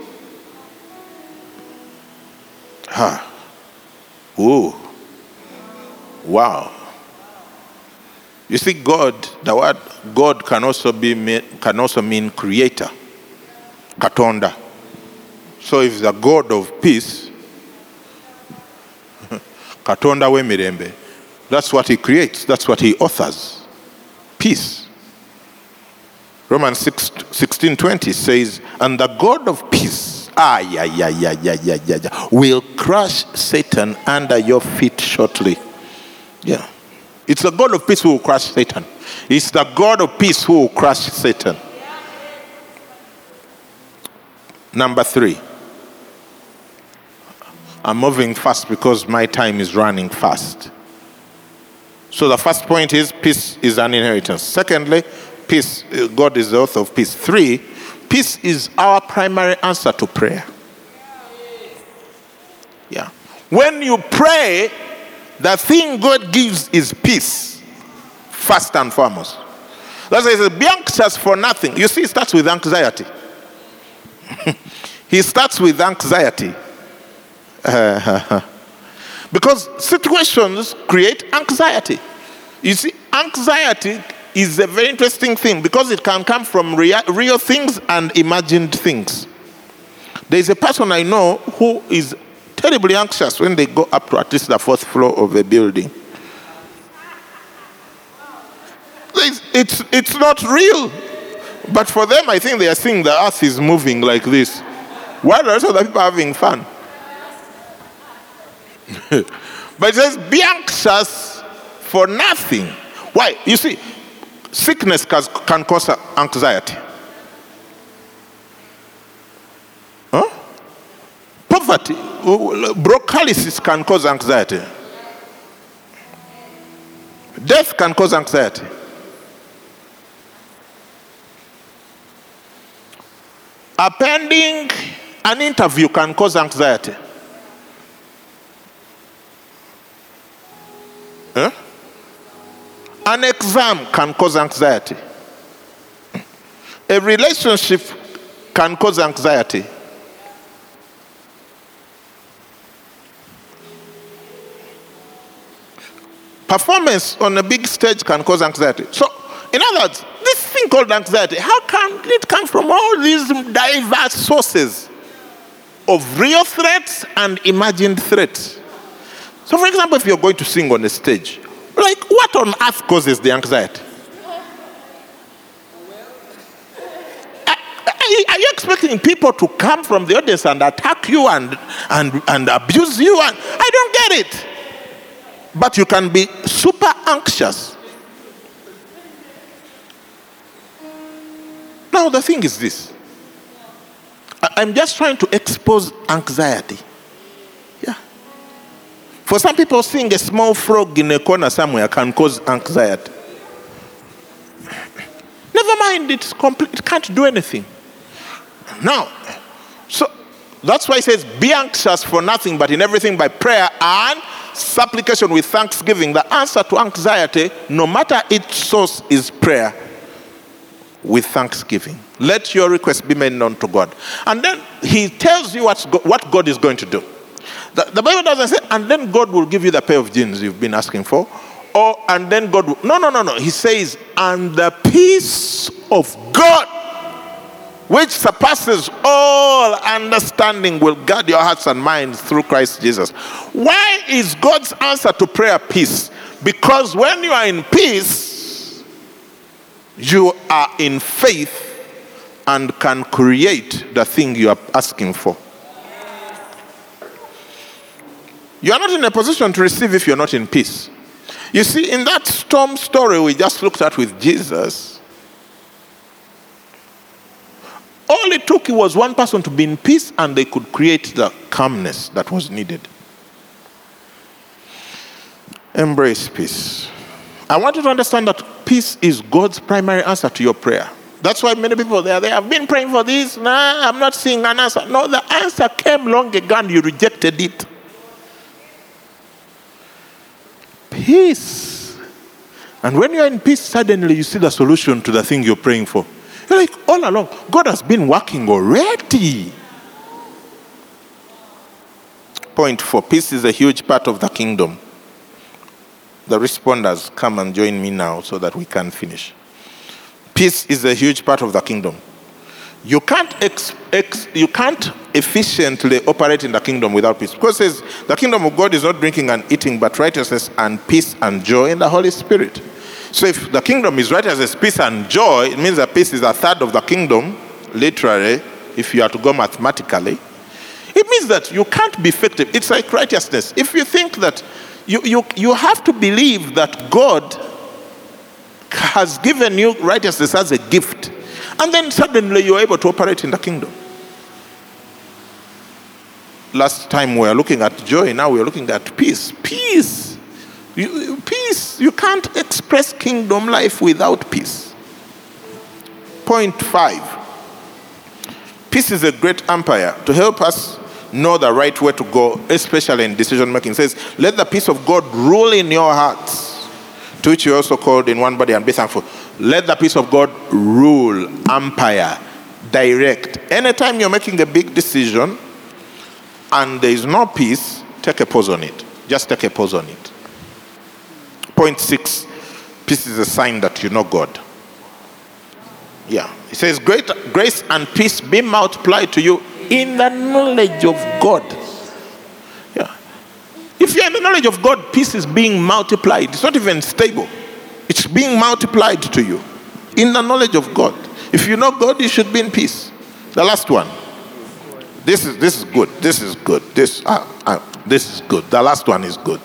Huh. 2.89 3.27
Ooh. 4.39 4.75
Wow. 6.27 6.82
You 8.49 8.59
see, 8.59 8.75
God, 8.75 9.15
the 9.43 9.57
word 9.57 9.77
God 10.15 10.45
can 10.45 10.65
also 10.65 10.93
be 10.93 11.15
can 11.61 11.81
also 11.81 12.03
mean 12.03 12.31
creator. 12.31 12.89
Katonda. 13.99 14.55
So 15.61 15.81
if 15.81 16.01
the 16.01 16.13
God 16.13 16.51
of 16.51 16.81
peace, 16.81 17.31
Katonda 19.85 20.29
wemirembe, 20.29 20.93
that's 21.49 21.73
what 21.73 21.89
he 21.89 21.97
creates, 21.97 22.45
that's 22.45 22.67
what 22.67 22.81
he 22.81 22.97
authors. 22.97 23.65
Peace. 24.39 24.89
Romans 26.49 26.79
6, 26.79 27.11
16 27.31 27.77
20 27.77 28.13
says, 28.13 28.61
And 28.81 28.99
the 28.99 29.07
God 29.07 29.49
of 29.49 29.71
peace, 29.71 30.31
ah, 30.37 30.59
yeah, 30.59 30.85
yeah, 30.85 31.09
yeah, 31.09 31.33
yeah, 31.41 31.57
yeah, 31.63 31.79
yeah, 31.87 32.29
will 32.31 32.61
crush 32.77 33.25
Satan 33.35 33.97
under 34.07 34.37
your 34.37 34.61
feet 34.61 35.01
shortly. 35.01 35.57
Yeah. 36.43 36.69
It's 37.33 37.41
the 37.41 37.51
God 37.51 37.75
of 37.75 37.87
peace 37.87 38.03
who 38.03 38.11
will 38.11 38.19
crush 38.19 38.45
Satan. 38.45 38.85
It's 39.27 39.51
the 39.51 39.65
God 39.65 40.03
of 40.03 40.19
peace 40.19 40.45
who 40.45 40.53
will 40.53 40.69
crush 40.69 40.99
Satan. 40.99 41.57
Number 44.75 45.03
three. 45.03 45.41
I'm 47.83 47.97
moving 47.97 48.35
fast 48.35 48.69
because 48.69 49.09
my 49.09 49.25
time 49.25 49.61
is 49.61 49.75
running 49.75 50.11
fast. 50.11 50.71
So 52.11 52.29
the 52.29 52.37
first 52.37 52.67
point 52.67 52.93
is 52.93 53.13
peace 53.23 53.57
is 53.63 53.79
an 53.79 53.95
inheritance. 53.95 54.43
Secondly, 54.43 55.03
peace, 55.49 55.85
God 56.15 56.37
is 56.37 56.51
the 56.51 56.59
author 56.59 56.81
of 56.81 56.95
peace. 56.95 57.15
Three, 57.15 57.63
peace 58.11 58.45
is 58.45 58.69
our 58.77 59.01
primary 59.01 59.57
answer 59.63 59.93
to 59.93 60.07
prayer. 60.07 60.45
Yeah. 62.91 63.09
When 63.49 63.81
you 63.81 63.97
pray, 63.97 64.71
the 65.41 65.57
thing 65.57 66.01
God 66.01 66.33
gives 66.33 66.69
is 66.71 66.93
peace, 66.93 67.63
first 68.31 68.75
and 68.77 68.93
foremost. 68.93 69.39
That's 70.11 70.25
why 70.25 70.33
he 70.33 70.37
says, 70.37 70.51
Be 70.51 70.67
anxious 70.67 71.17
for 71.17 71.37
nothing. 71.37 71.77
You 71.77 71.89
see, 71.89 72.03
it 72.03 72.11
starts 72.11 72.35
with 72.35 72.47
anxiety. 72.47 73.05
he 75.09 75.23
starts 75.23 75.59
with 75.59 75.81
anxiety. 75.81 76.55
because 79.33 79.69
situations 79.83 80.75
create 80.89 81.25
anxiety. 81.33 81.99
You 82.61 82.75
see, 82.75 82.93
anxiety 83.13 84.03
is 84.35 84.59
a 84.59 84.67
very 84.67 84.89
interesting 84.89 85.37
thing 85.37 85.63
because 85.63 85.91
it 85.91 86.03
can 86.03 86.25
come 86.25 86.45
from 86.45 86.75
real, 86.75 87.39
things 87.39 87.81
and 87.89 88.17
imagined 88.17 88.75
things. 88.75 89.27
There's 90.29 90.49
a 90.49 90.57
person 90.57 90.93
I 90.93 91.03
know 91.03 91.37
who 91.57 91.83
is 91.91 92.17
terribly 92.63 92.95
anxious 92.95 93.41
when 93.41 93.57
they 93.57 93.67
go 93.67 93.89
up 93.93 94.09
to 94.09 94.19
at 94.19 94.33
least 94.33 94.49
the 94.49 94.59
fourth 94.59 94.85
floor 94.85 95.19
of 95.19 95.35
a 95.35 95.43
building. 95.43 95.91
It's, 99.15 99.43
it's, 99.53 99.83
it's 99.93 100.15
not 100.17 100.43
real. 100.43 100.91
But 101.73 101.89
for 101.89 102.07
them, 102.07 102.29
I 102.29 102.39
think 102.39 102.59
they 102.59 102.69
are 102.69 102.75
seeing 102.75 103.03
the 103.03 103.13
earth 103.13 103.43
is 103.43 103.61
moving 103.61 104.01
like 104.01 104.25
this. 104.25 104.61
While 105.21 105.43
the 105.43 105.51
rest 105.51 105.65
of 105.65 105.75
the 105.75 105.85
people 105.85 106.01
are 106.01 106.11
having 106.11 106.35
fun. 106.35 106.65
but 109.79 109.89
it 109.91 109.95
says, 109.95 110.17
be 110.31 110.43
anxious 110.43 111.43
for 111.81 112.07
nothing. 112.07 112.67
Why? 113.13 113.37
You 113.45 113.57
see, 113.57 113.79
sickness 114.51 115.05
can, 115.05 115.23
can 115.47 115.65
cause 115.65 115.89
anxiety. 116.17 116.75
Poverty, 121.53 121.93
brocalysis 121.93 123.63
can 123.63 123.85
cause 123.85 124.07
anxiety. 124.07 124.61
Death 127.45 127.77
can 127.77 127.93
cause 127.93 128.15
anxiety. 128.15 128.65
Appending 133.79 134.71
an 135.25 135.41
interview 135.43 135.89
can 135.89 136.15
cause 136.15 136.37
anxiety. 136.37 136.95
An 143.05 143.25
exam 143.25 143.87
can 143.93 144.15
cause 144.15 144.37
anxiety. 144.37 144.97
A 146.89 146.99
relationship 147.01 147.83
can 148.55 148.75
cause 148.77 148.99
anxiety. 148.99 149.67
Performance 156.53 157.17
on 157.17 157.39
a 157.39 157.43
big 157.43 157.67
stage 157.67 158.05
can 158.05 158.23
cause 158.23 158.43
anxiety. 158.43 158.85
So, 158.91 159.07
in 159.55 159.63
other 159.63 159.81
words, 159.81 160.05
this 160.23 160.47
thing 160.49 160.69
called 160.69 160.93
anxiety, 160.93 161.37
how 161.37 161.61
can 161.63 162.03
it 162.05 162.29
come 162.29 162.47
from 162.47 162.71
all 162.71 163.01
these 163.01 163.27
diverse 163.29 164.13
sources 164.13 164.91
of 165.89 166.21
real 166.21 166.45
threats 166.45 167.07
and 167.17 167.39
imagined 167.47 168.03
threats? 168.03 168.61
So, 169.47 169.57
for 169.57 169.67
example, 169.67 169.97
if 169.97 170.05
you're 170.05 170.19
going 170.19 170.37
to 170.37 170.45
sing 170.45 170.71
on 170.71 170.85
a 170.85 170.91
stage, 170.91 171.41
like 171.75 172.11
what 172.11 172.37
on 172.37 172.49
earth 172.61 172.87
causes 172.87 173.19
the 173.19 173.33
anxiety? 173.33 173.83
Are 178.29 178.39
you 178.39 178.49
expecting 178.53 178.99
people 178.99 179.33
to 179.33 179.49
come 179.49 179.83
from 179.85 180.05
the 180.05 180.19
audience 180.19 180.45
and 180.45 180.63
attack 180.63 181.09
you 181.09 181.29
and, 181.29 181.59
and, 181.89 182.23
and 182.29 182.49
abuse 182.49 182.99
you? 183.01 183.19
And 183.23 183.37
I 183.41 183.71
don't 183.73 183.95
get 183.95 184.27
it. 184.27 184.52
But 185.55 185.77
you 185.77 185.85
can 185.85 186.09
be 186.09 186.29
super 186.47 186.93
anxious. 187.07 187.77
Now, 191.93 192.09
the 192.09 192.23
thing 192.23 192.43
is 192.43 192.59
this 192.59 192.93
I'm 194.57 194.75
just 194.75 194.97
trying 194.97 195.17
to 195.19 195.29
expose 195.35 195.93
anxiety. 196.09 196.79
Yeah. 197.87 197.95
For 199.25 199.39
some 199.39 199.55
people, 199.55 199.83
seeing 199.83 200.13
a 200.13 200.19
small 200.19 200.55
frog 200.55 200.99
in 200.99 201.11
a 201.13 201.19
corner 201.19 201.51
somewhere 201.51 201.87
can 201.89 202.13
cause 202.13 202.41
anxiety. 202.49 203.13
Never 205.55 205.77
mind, 205.79 206.11
it's 206.11 206.33
complete, 206.33 206.75
it 206.75 206.85
can't 206.85 207.15
do 207.15 207.25
anything. 207.25 207.65
Now, 208.83 209.09
so 209.89 210.11
that's 210.63 210.89
why 210.89 210.97
he 210.97 211.03
says, 211.03 211.25
Be 211.41 211.53
anxious 211.53 212.05
for 212.05 212.23
nothing, 212.23 212.59
but 212.59 212.71
in 212.71 212.83
everything 212.83 213.17
by 213.17 213.29
prayer 213.29 213.69
and 213.81 214.23
supplication 214.55 215.31
with 215.31 215.47
thanksgiving, 215.47 216.13
the 216.13 216.33
answer 216.33 216.63
to 216.63 216.79
anxiety, 216.79 217.51
no 217.69 217.87
matter 217.87 218.21
its 218.31 218.57
source, 218.57 219.03
is 219.11 219.31
prayer 219.31 219.75
with 221.03 221.27
thanksgiving. 221.27 221.99
Let 222.19 222.55
your 222.55 222.71
request 222.71 223.09
be 223.09 223.15
made 223.15 223.33
known 223.33 223.57
to 223.57 223.69
God. 223.69 223.95
And 224.27 224.43
then 224.43 224.61
he 224.83 225.09
tells 225.09 225.55
you 225.55 225.65
what's 225.65 225.87
go- 225.87 226.01
what 226.05 226.31
God 226.31 226.47
is 226.49 226.59
going 226.59 226.77
to 226.79 226.87
do. 226.87 227.03
The, 227.75 227.91
the, 227.93 228.03
Bible 228.03 228.23
doesn't 228.23 228.49
say, 228.49 228.67
and 228.71 228.89
then 228.89 229.11
God 229.11 229.31
will 229.31 229.47
give 229.47 229.65
you 229.65 229.71
the 229.71 229.81
pair 229.81 229.99
of 229.99 230.13
jeans 230.13 230.43
you've 230.43 230.61
been 230.61 230.75
asking 230.75 231.05
for. 231.05 231.27
Or, 231.75 231.97
and 232.09 232.31
then 232.31 232.51
God 232.51 232.67
will. 232.67 232.79
No, 232.85 232.99
no, 232.99 233.09
no, 233.11 233.23
no. 233.23 233.37
He 233.37 233.51
says, 233.51 233.97
and 234.17 234.55
the 234.55 234.71
peace 234.85 235.71
of 235.91 236.15
God, 236.33 236.69
which 237.93 238.09
surpasses 238.09 238.89
all 239.05 239.75
understanding, 239.75 240.81
will 240.81 240.95
guard 241.05 241.29
your 241.29 241.41
hearts 241.41 241.67
and 241.67 241.79
minds 241.79 242.23
through 242.23 242.43
Christ 242.43 242.81
Jesus. 242.81 243.11
Why 243.53 244.01
is 244.09 244.35
God's 244.37 244.73
answer 244.81 245.13
to 245.13 245.27
prayer 245.27 245.59
peace? 245.59 246.11
Because 246.43 246.97
when 246.97 247.23
you 247.23 247.33
are 247.33 247.47
in 247.47 247.63
peace, 247.65 248.83
you 249.99 250.33
are 250.49 250.71
in 250.79 251.01
faith 251.01 251.69
and 252.47 252.73
can 252.81 253.05
create 253.05 253.85
the 253.93 254.07
thing 254.07 254.37
you 254.37 254.49
are 254.49 254.59
asking 254.73 255.13
for. 255.13 255.37
You 258.63 258.73
are 258.73 258.79
not 258.79 258.91
in 258.91 259.05
a 259.05 259.11
position 259.11 259.53
to 259.53 259.61
receive 259.61 259.93
if 259.93 260.07
you're 260.07 260.17
not 260.17 260.33
in 260.33 260.47
peace. 260.47 260.89
You 261.53 261.63
see, 261.63 261.93
in 261.93 262.05
that 262.05 262.27
storm 262.27 262.79
story 262.79 263.21
we 263.21 263.35
just 263.35 263.63
looked 263.63 263.83
at 263.83 263.99
with 263.99 264.19
Jesus, 264.19 265.02
all 268.13 268.33
it 268.33 268.47
took 268.47 268.69
was 268.69 268.95
one 268.95 269.15
person 269.15 269.43
to 269.43 269.51
be 269.51 269.65
in 269.65 269.77
peace 269.77 270.13
and 270.19 270.37
they 270.37 270.45
could 270.45 270.71
create 270.71 271.15
the 271.15 271.33
calmness 271.49 272.11
that 272.11 272.31
was 272.31 272.51
needed. 272.51 272.81
Embrace 275.75 276.29
peace. 276.29 276.89
I 277.49 277.57
want 277.57 277.77
you 277.77 277.83
to 277.83 277.89
understand 277.89 278.29
that 278.29 278.45
peace 278.67 278.99
is 279.01 279.23
God's 279.23 279.59
primary 279.59 280.03
answer 280.05 280.29
to 280.29 280.43
your 280.43 280.53
prayer. 280.53 280.91
That's 281.23 281.43
why 281.43 281.55
many 281.55 281.75
people 281.75 282.03
there, 282.03 282.21
they 282.21 282.29
have 282.29 282.51
been 282.51 282.67
praying 282.67 282.91
for 282.91 283.03
this. 283.03 283.37
Nah, 283.39 283.89
I'm 283.89 283.99
not 283.99 284.15
seeing 284.15 284.45
an 284.45 284.61
answer. 284.61 284.87
No, 284.87 285.07
the 285.07 285.23
answer 285.33 285.69
came 285.71 286.07
long 286.07 286.35
ago 286.37 286.57
and 286.57 286.71
you 286.71 286.83
rejected 286.83 287.41
it. 287.41 287.65
Peace. 290.91 291.99
And 292.83 292.99
when 292.99 293.15
you're 293.15 293.27
in 293.27 293.41
peace, 293.41 293.61
suddenly 293.61 294.17
you 294.17 294.23
see 294.23 294.39
the 294.39 294.51
solution 294.51 295.01
to 295.03 295.11
the 295.13 295.23
thing 295.23 295.43
you're 295.43 295.57
praying 295.57 295.87
for. 295.87 296.05
Like, 296.49 296.73
all 296.89 297.09
along, 297.09 297.29
God 297.51 297.67
has 297.67 297.83
been 297.83 298.09
working 298.09 298.49
already. 298.49 299.53
Point 302.55 302.83
four 302.83 303.03
peace 303.03 303.33
is 303.33 303.45
a 303.45 303.51
huge 303.51 303.87
part 303.87 304.07
of 304.07 304.21
the 304.21 304.29
kingdom. 304.29 304.79
The 306.27 306.39
responders 306.39 307.15
come 307.17 307.39
and 307.39 307.55
join 307.55 307.81
me 307.81 307.91
now 307.91 308.21
so 308.21 308.39
that 308.39 308.55
we 308.55 308.65
can 308.65 308.91
finish. 308.91 309.33
Peace 310.35 310.67
is 310.67 310.85
a 310.85 310.95
huge 310.95 311.25
part 311.25 311.43
of 311.43 311.53
the 311.53 311.61
kingdom. 311.61 311.97
You 312.85 313.01
can't, 313.01 313.35
ex, 313.43 313.75
ex, 313.93 314.27
you 314.35 314.49
can't 314.49 314.91
efficiently 315.15 316.05
operate 316.07 316.43
in 316.43 316.53
the 316.53 316.61
kingdom 316.61 316.93
without 316.93 317.19
peace. 317.19 317.33
Because 317.33 317.59
says 317.59 317.83
the 318.09 318.17
kingdom 318.17 318.45
of 318.45 318.57
God 318.57 318.75
is 318.75 318.83
not 318.83 318.99
drinking 318.99 319.31
and 319.31 319.45
eating, 319.53 319.79
but 319.79 319.99
righteousness 319.99 320.51
and 320.59 320.85
peace 320.89 321.15
and 321.23 321.45
joy 321.45 321.71
in 321.71 321.79
the 321.79 321.89
Holy 321.89 322.11
Spirit. 322.11 322.61
So 323.13 323.27
if 323.27 323.53
the 323.53 323.61
kingdom 323.61 323.99
is 323.99 324.11
right 324.11 324.25
as 324.25 324.39
righteousness, 324.39 324.61
peace, 324.61 324.81
and 324.81 325.09
joy, 325.09 325.51
it 325.51 325.59
means 325.59 325.77
that 325.77 325.95
peace 325.95 326.15
is 326.15 326.23
a 326.23 326.33
third 326.33 326.63
of 326.63 326.73
the 326.73 326.81
kingdom, 326.81 327.37
literally, 327.75 328.41
if 328.77 328.95
you 328.95 329.03
are 329.03 329.09
to 329.11 329.19
go 329.19 329.35
mathematically. 329.35 330.19
It 330.95 331.07
means 331.09 331.29
that 331.29 331.53
you 331.53 331.65
can't 331.67 332.03
be 332.03 332.09
effective. 332.09 332.55
It's 332.55 332.71
like 332.71 332.91
righteousness. 332.91 333.53
If 333.55 333.75
you 333.75 333.85
think 333.85 334.17
that 334.17 334.43
you, 334.87 335.03
you, 335.05 335.25
you 335.37 335.53
have 335.55 335.85
to 335.85 335.93
believe 335.93 336.55
that 336.55 336.91
God 336.91 337.37
has 338.71 339.19
given 339.19 339.59
you 339.59 339.75
righteousness 339.75 340.35
as 340.35 340.51
a 340.51 340.59
gift. 340.59 341.11
And 341.61 341.73
then 341.73 341.91
suddenly 341.91 342.41
you're 342.41 342.61
able 342.61 342.79
to 342.79 342.89
operate 342.89 343.25
in 343.25 343.31
the 343.31 343.39
kingdom. 343.39 343.71
Last 346.55 346.91
time 346.91 347.15
we 347.15 347.21
were 347.21 347.35
looking 347.35 347.61
at 347.63 347.77
joy, 347.85 348.13
now 348.13 348.31
we're 348.31 348.45
looking 348.45 348.69
at 348.71 348.97
peace. 348.97 349.33
Peace. 349.43 350.19
You, 350.75 351.21
You 351.81 351.93
can't 351.93 352.27
express 352.37 352.93
kingdom 352.93 353.47
life 353.47 353.81
without 353.81 354.31
peace. 354.31 354.75
Point 356.25 356.55
five. 356.55 357.03
Peace 358.71 358.91
is 358.91 359.05
a 359.05 359.13
great 359.13 359.49
umpire 359.49 359.95
to 360.07 360.15
help 360.15 360.41
us 360.41 360.79
know 361.13 361.37
the 361.37 361.53
right 361.53 361.79
way 361.81 361.93
to 361.93 362.05
go, 362.05 362.41
especially 362.49 363.05
in 363.05 363.15
decision 363.15 363.53
making. 363.53 363.73
It 363.73 363.77
says, 363.77 363.97
Let 364.19 364.37
the 364.37 364.45
peace 364.45 364.69
of 364.69 364.85
God 364.87 365.05
rule 365.15 365.53
in 365.53 365.71
your 365.71 365.93
hearts 365.93 366.53
to 367.23 367.31
which 367.31 367.47
you 367.47 367.55
also 367.55 367.77
called 367.77 368.09
in 368.09 368.19
one 368.19 368.37
body 368.37 368.53
and 368.53 368.65
be 368.67 368.73
thankful. 368.73 369.05
Let 369.39 369.67
the 369.67 369.77
peace 369.77 369.97
of 369.97 370.11
God 370.11 370.31
rule, 370.53 371.29
umpire, 371.51 372.19
direct. 372.71 373.39
Anytime 373.51 374.01
you're 374.01 374.11
making 374.11 374.41
a 374.41 374.47
big 374.47 374.75
decision 374.75 375.39
and 376.51 376.81
there 376.81 376.91
is 376.91 377.07
no 377.07 377.27
peace, 377.27 377.83
take 378.03 378.21
a 378.21 378.27
pause 378.27 378.49
on 378.49 378.63
it. 378.65 378.85
Just 379.07 379.29
take 379.29 379.45
a 379.45 379.51
pause 379.51 379.75
on 379.75 379.87
it. 379.87 380.02
Point 381.55 381.79
six 381.81 382.27
peace 382.87 383.07
is 383.07 383.19
a 383.19 383.25
sign 383.25 383.61
that 383.61 383.83
you 383.83 383.91
know 383.91 384.05
God. 384.05 384.41
Yeah. 386.09 386.33
He 386.49 386.55
says, 386.57 386.79
Great 386.79 387.11
grace 387.33 387.63
and 387.71 387.87
peace 387.89 388.21
be 388.21 388.41
multiplied 388.43 389.13
to 389.15 389.21
you 389.23 389.41
in 389.71 389.97
the 389.97 390.09
knowledge 390.09 390.85
of 390.85 390.97
God 391.23 391.43
Yeah. 392.77 392.95
if 393.79 393.95
you're 393.95 394.07
in 394.07 394.13
the 394.13 394.21
knowledge 394.21 394.45
of 394.47 394.61
God, 394.63 394.93
peace 394.93 395.15
is 395.15 395.25
being 395.25 395.63
multiplied. 395.63 396.31
It's 396.31 396.43
not 396.43 396.57
even 396.57 396.83
stable, 396.83 397.29
it's 397.89 398.07
being 398.07 398.39
multiplied 398.39 399.03
to 399.03 399.23
you 399.23 399.41
in 399.97 400.13
the 400.13 400.21
knowledge 400.23 400.55
of 400.57 400.73
God. 400.75 400.95
If 401.33 401.47
you 401.47 401.57
know 401.57 401.71
God, 401.71 402.01
you 402.01 402.09
should 402.09 402.33
be 402.33 402.41
in 402.41 402.51
peace. 402.51 402.91
The 403.33 403.45
last 403.45 403.71
one. 403.71 403.89
This 405.05 405.25
is 405.25 405.39
this 405.39 405.57
is 405.59 405.65
good. 405.65 405.89
This 406.01 406.21
is 406.21 406.35
good. 406.37 406.63
This 406.75 407.03
uh, 407.07 407.27
uh, 407.47 407.59
this 407.87 408.13
is 408.13 408.21
good. 408.23 408.45
The 408.51 408.63
last 408.63 408.87
one 408.87 409.05
is 409.05 409.17
good. 409.17 409.41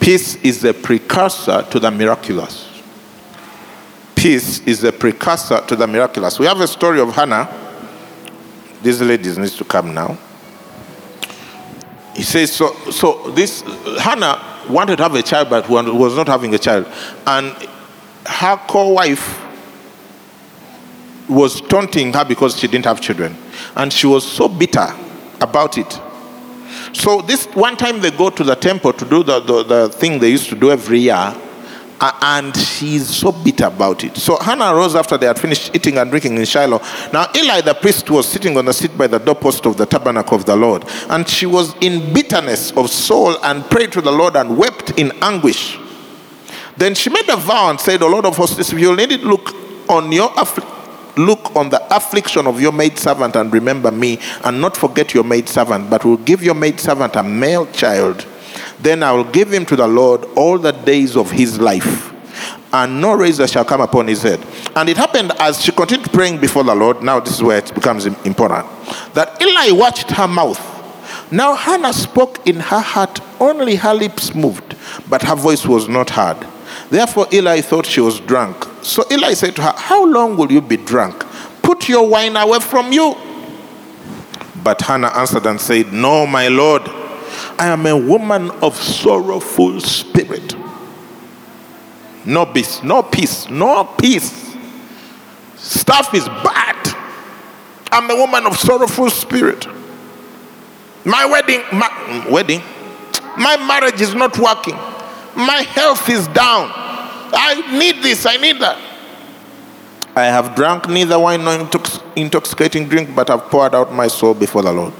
Peace 0.00 0.36
is 0.36 0.64
a 0.64 0.72
precursor 0.72 1.62
to 1.62 1.80
the 1.80 1.90
miraculous. 1.90 2.82
Peace 4.14 4.60
is 4.60 4.84
a 4.84 4.92
precursor 4.92 5.60
to 5.66 5.76
the 5.76 5.86
miraculous. 5.86 6.38
We 6.38 6.46
have 6.46 6.60
a 6.60 6.68
story 6.68 7.00
of 7.00 7.14
Hannah. 7.14 7.48
These 8.82 9.02
ladies 9.02 9.38
need 9.38 9.50
to 9.50 9.64
come 9.64 9.94
now 9.94 10.18
he 12.16 12.22
says, 12.22 12.50
so, 12.50 12.72
so 12.90 13.30
this, 13.32 13.60
Hannah 14.00 14.42
wanted 14.70 14.96
to 14.96 15.02
have 15.02 15.14
a 15.14 15.22
child, 15.22 15.50
but 15.50 15.68
was 15.68 16.16
not 16.16 16.26
having 16.26 16.54
a 16.54 16.58
child. 16.58 16.86
And 17.26 17.54
her 18.24 18.56
co-wife 18.66 19.42
was 21.28 21.60
taunting 21.60 22.14
her 22.14 22.24
because 22.24 22.56
she 22.58 22.66
didn't 22.68 22.86
have 22.86 23.02
children. 23.02 23.36
And 23.76 23.92
she 23.92 24.06
was 24.06 24.26
so 24.26 24.48
bitter 24.48 24.86
about 25.42 25.76
it. 25.76 26.00
So 26.96 27.20
this 27.20 27.44
one 27.48 27.76
time 27.76 28.00
they 28.00 28.10
go 28.10 28.30
to 28.30 28.42
the 28.42 28.54
temple 28.54 28.94
to 28.94 29.04
do 29.04 29.22
the, 29.22 29.38
the, 29.40 29.62
the 29.62 29.88
thing 29.90 30.18
they 30.18 30.30
used 30.30 30.48
to 30.48 30.56
do 30.56 30.70
every 30.70 30.98
year, 31.00 31.14
uh, 31.14 32.18
and 32.22 32.56
she's 32.56 33.06
so 33.06 33.32
bitter 33.32 33.66
about 33.66 34.02
it. 34.02 34.16
So 34.16 34.38
Hannah 34.38 34.74
rose 34.74 34.94
after 34.94 35.18
they 35.18 35.26
had 35.26 35.38
finished 35.38 35.76
eating 35.76 35.98
and 35.98 36.10
drinking 36.10 36.38
in 36.38 36.44
Shiloh. 36.46 36.80
Now 37.12 37.30
Eli 37.36 37.60
the 37.60 37.74
priest 37.74 38.08
was 38.08 38.26
sitting 38.26 38.56
on 38.56 38.64
the 38.64 38.72
seat 38.72 38.96
by 38.96 39.08
the 39.08 39.18
doorpost 39.18 39.66
of 39.66 39.76
the 39.76 39.84
tabernacle 39.84 40.38
of 40.38 40.46
the 40.46 40.56
Lord, 40.56 40.84
and 41.10 41.28
she 41.28 41.44
was 41.44 41.74
in 41.82 42.14
bitterness 42.14 42.72
of 42.72 42.88
soul 42.88 43.36
and 43.44 43.62
prayed 43.66 43.92
to 43.92 44.00
the 44.00 44.10
Lord 44.12 44.34
and 44.34 44.56
wept 44.56 44.98
in 44.98 45.12
anguish. 45.20 45.78
Then 46.78 46.94
she 46.94 47.10
made 47.10 47.28
a 47.28 47.36
vow 47.36 47.68
and 47.68 47.78
said, 47.78 48.02
"O 48.02 48.08
Lord 48.08 48.24
of 48.24 48.38
hosts, 48.38 48.58
if 48.72 48.80
you'll 48.80 48.96
need 48.96 49.12
it, 49.12 49.22
look 49.22 49.54
on 49.88 50.10
your 50.10 50.32
affliction." 50.34 50.75
Look 51.16 51.54
on 51.56 51.70
the 51.70 51.94
affliction 51.94 52.46
of 52.46 52.60
your 52.60 52.72
maidservant 52.72 53.36
and 53.36 53.52
remember 53.52 53.90
me, 53.90 54.18
and 54.44 54.60
not 54.60 54.76
forget 54.76 55.14
your 55.14 55.24
maidservant, 55.24 55.88
but 55.90 56.04
will 56.04 56.18
give 56.18 56.42
your 56.42 56.54
maidservant 56.54 57.16
a 57.16 57.22
male 57.22 57.66
child 57.72 58.26
then 58.80 59.02
I 59.02 59.12
will 59.12 59.24
give 59.24 59.52
him 59.52 59.64
to 59.66 59.76
the 59.76 59.86
Lord 59.86 60.24
all 60.36 60.58
the 60.58 60.72
days 60.72 61.16
of 61.16 61.30
his 61.30 61.58
life, 61.58 62.12
and 62.72 63.00
no 63.00 63.14
razor 63.14 63.46
shall 63.46 63.64
come 63.64 63.80
upon 63.80 64.06
his 64.06 64.22
head. 64.22 64.40
And 64.74 64.88
it 64.88 64.96
happened 64.96 65.32
as 65.38 65.62
she 65.62 65.72
continued 65.72 66.12
praying 66.12 66.40
before 66.40 66.64
the 66.64 66.74
Lord. 66.74 67.02
Now, 67.02 67.20
this 67.20 67.34
is 67.34 67.42
where 67.42 67.58
it 67.58 67.74
becomes 67.74 68.06
important 68.06 68.66
that 69.14 69.40
Eli 69.40 69.70
watched 69.72 70.10
her 70.10 70.28
mouth. 70.28 70.60
Now, 71.32 71.54
Hannah 71.54 71.92
spoke 71.92 72.46
in 72.46 72.56
her 72.56 72.80
heart, 72.80 73.20
only 73.40 73.76
her 73.76 73.94
lips 73.94 74.34
moved, 74.34 74.76
but 75.08 75.22
her 75.22 75.34
voice 75.34 75.66
was 75.66 75.88
not 75.88 76.10
heard. 76.10 76.36
Therefore, 76.90 77.26
Eli 77.32 77.60
thought 77.60 77.86
she 77.86 78.00
was 78.00 78.20
drunk. 78.20 78.64
So 78.82 79.04
Eli 79.10 79.34
said 79.34 79.56
to 79.56 79.62
her, 79.62 79.74
How 79.76 80.04
long 80.04 80.36
will 80.36 80.50
you 80.50 80.60
be 80.60 80.76
drunk? 80.76 81.24
Put 81.62 81.88
your 81.88 82.08
wine 82.08 82.36
away 82.36 82.60
from 82.60 82.92
you. 82.92 83.16
But 84.62 84.80
Hannah 84.82 85.08
answered 85.08 85.46
and 85.46 85.60
said, 85.60 85.92
No, 85.92 86.26
my 86.26 86.48
Lord. 86.48 86.82
I 87.58 87.68
am 87.68 87.86
a 87.86 87.96
woman 87.96 88.50
of 88.62 88.76
sorrowful 88.76 89.80
spirit. 89.80 90.54
No 92.24 92.44
peace, 92.44 92.82
no 92.82 93.02
peace, 93.02 93.48
no 93.48 93.84
peace. 93.84 94.56
Stuff 95.56 96.12
is 96.14 96.28
bad. 96.28 96.76
I'm 97.90 98.10
a 98.10 98.16
woman 98.16 98.46
of 98.46 98.58
sorrowful 98.58 99.10
spirit. 99.10 99.66
My 101.04 101.24
wedding, 101.24 101.62
my 101.72 102.26
wedding, 102.28 102.62
my 103.38 103.56
marriage 103.56 104.00
is 104.00 104.14
not 104.14 104.36
working. 104.38 104.76
My 105.36 105.62
health 105.62 106.08
is 106.08 106.26
down. 106.28 106.70
I 106.74 107.78
need 107.78 108.02
this, 108.02 108.24
I 108.24 108.36
need 108.38 108.58
that. 108.60 108.78
I 110.16 110.24
have 110.24 110.54
drunk 110.54 110.88
neither 110.88 111.18
wine 111.18 111.44
nor 111.44 111.68
intoxicating 112.16 112.88
drink, 112.88 113.14
but 113.14 113.28
have 113.28 113.50
poured 113.50 113.74
out 113.74 113.92
my 113.92 114.08
soul 114.08 114.32
before 114.32 114.62
the 114.62 114.72
Lord. 114.72 114.94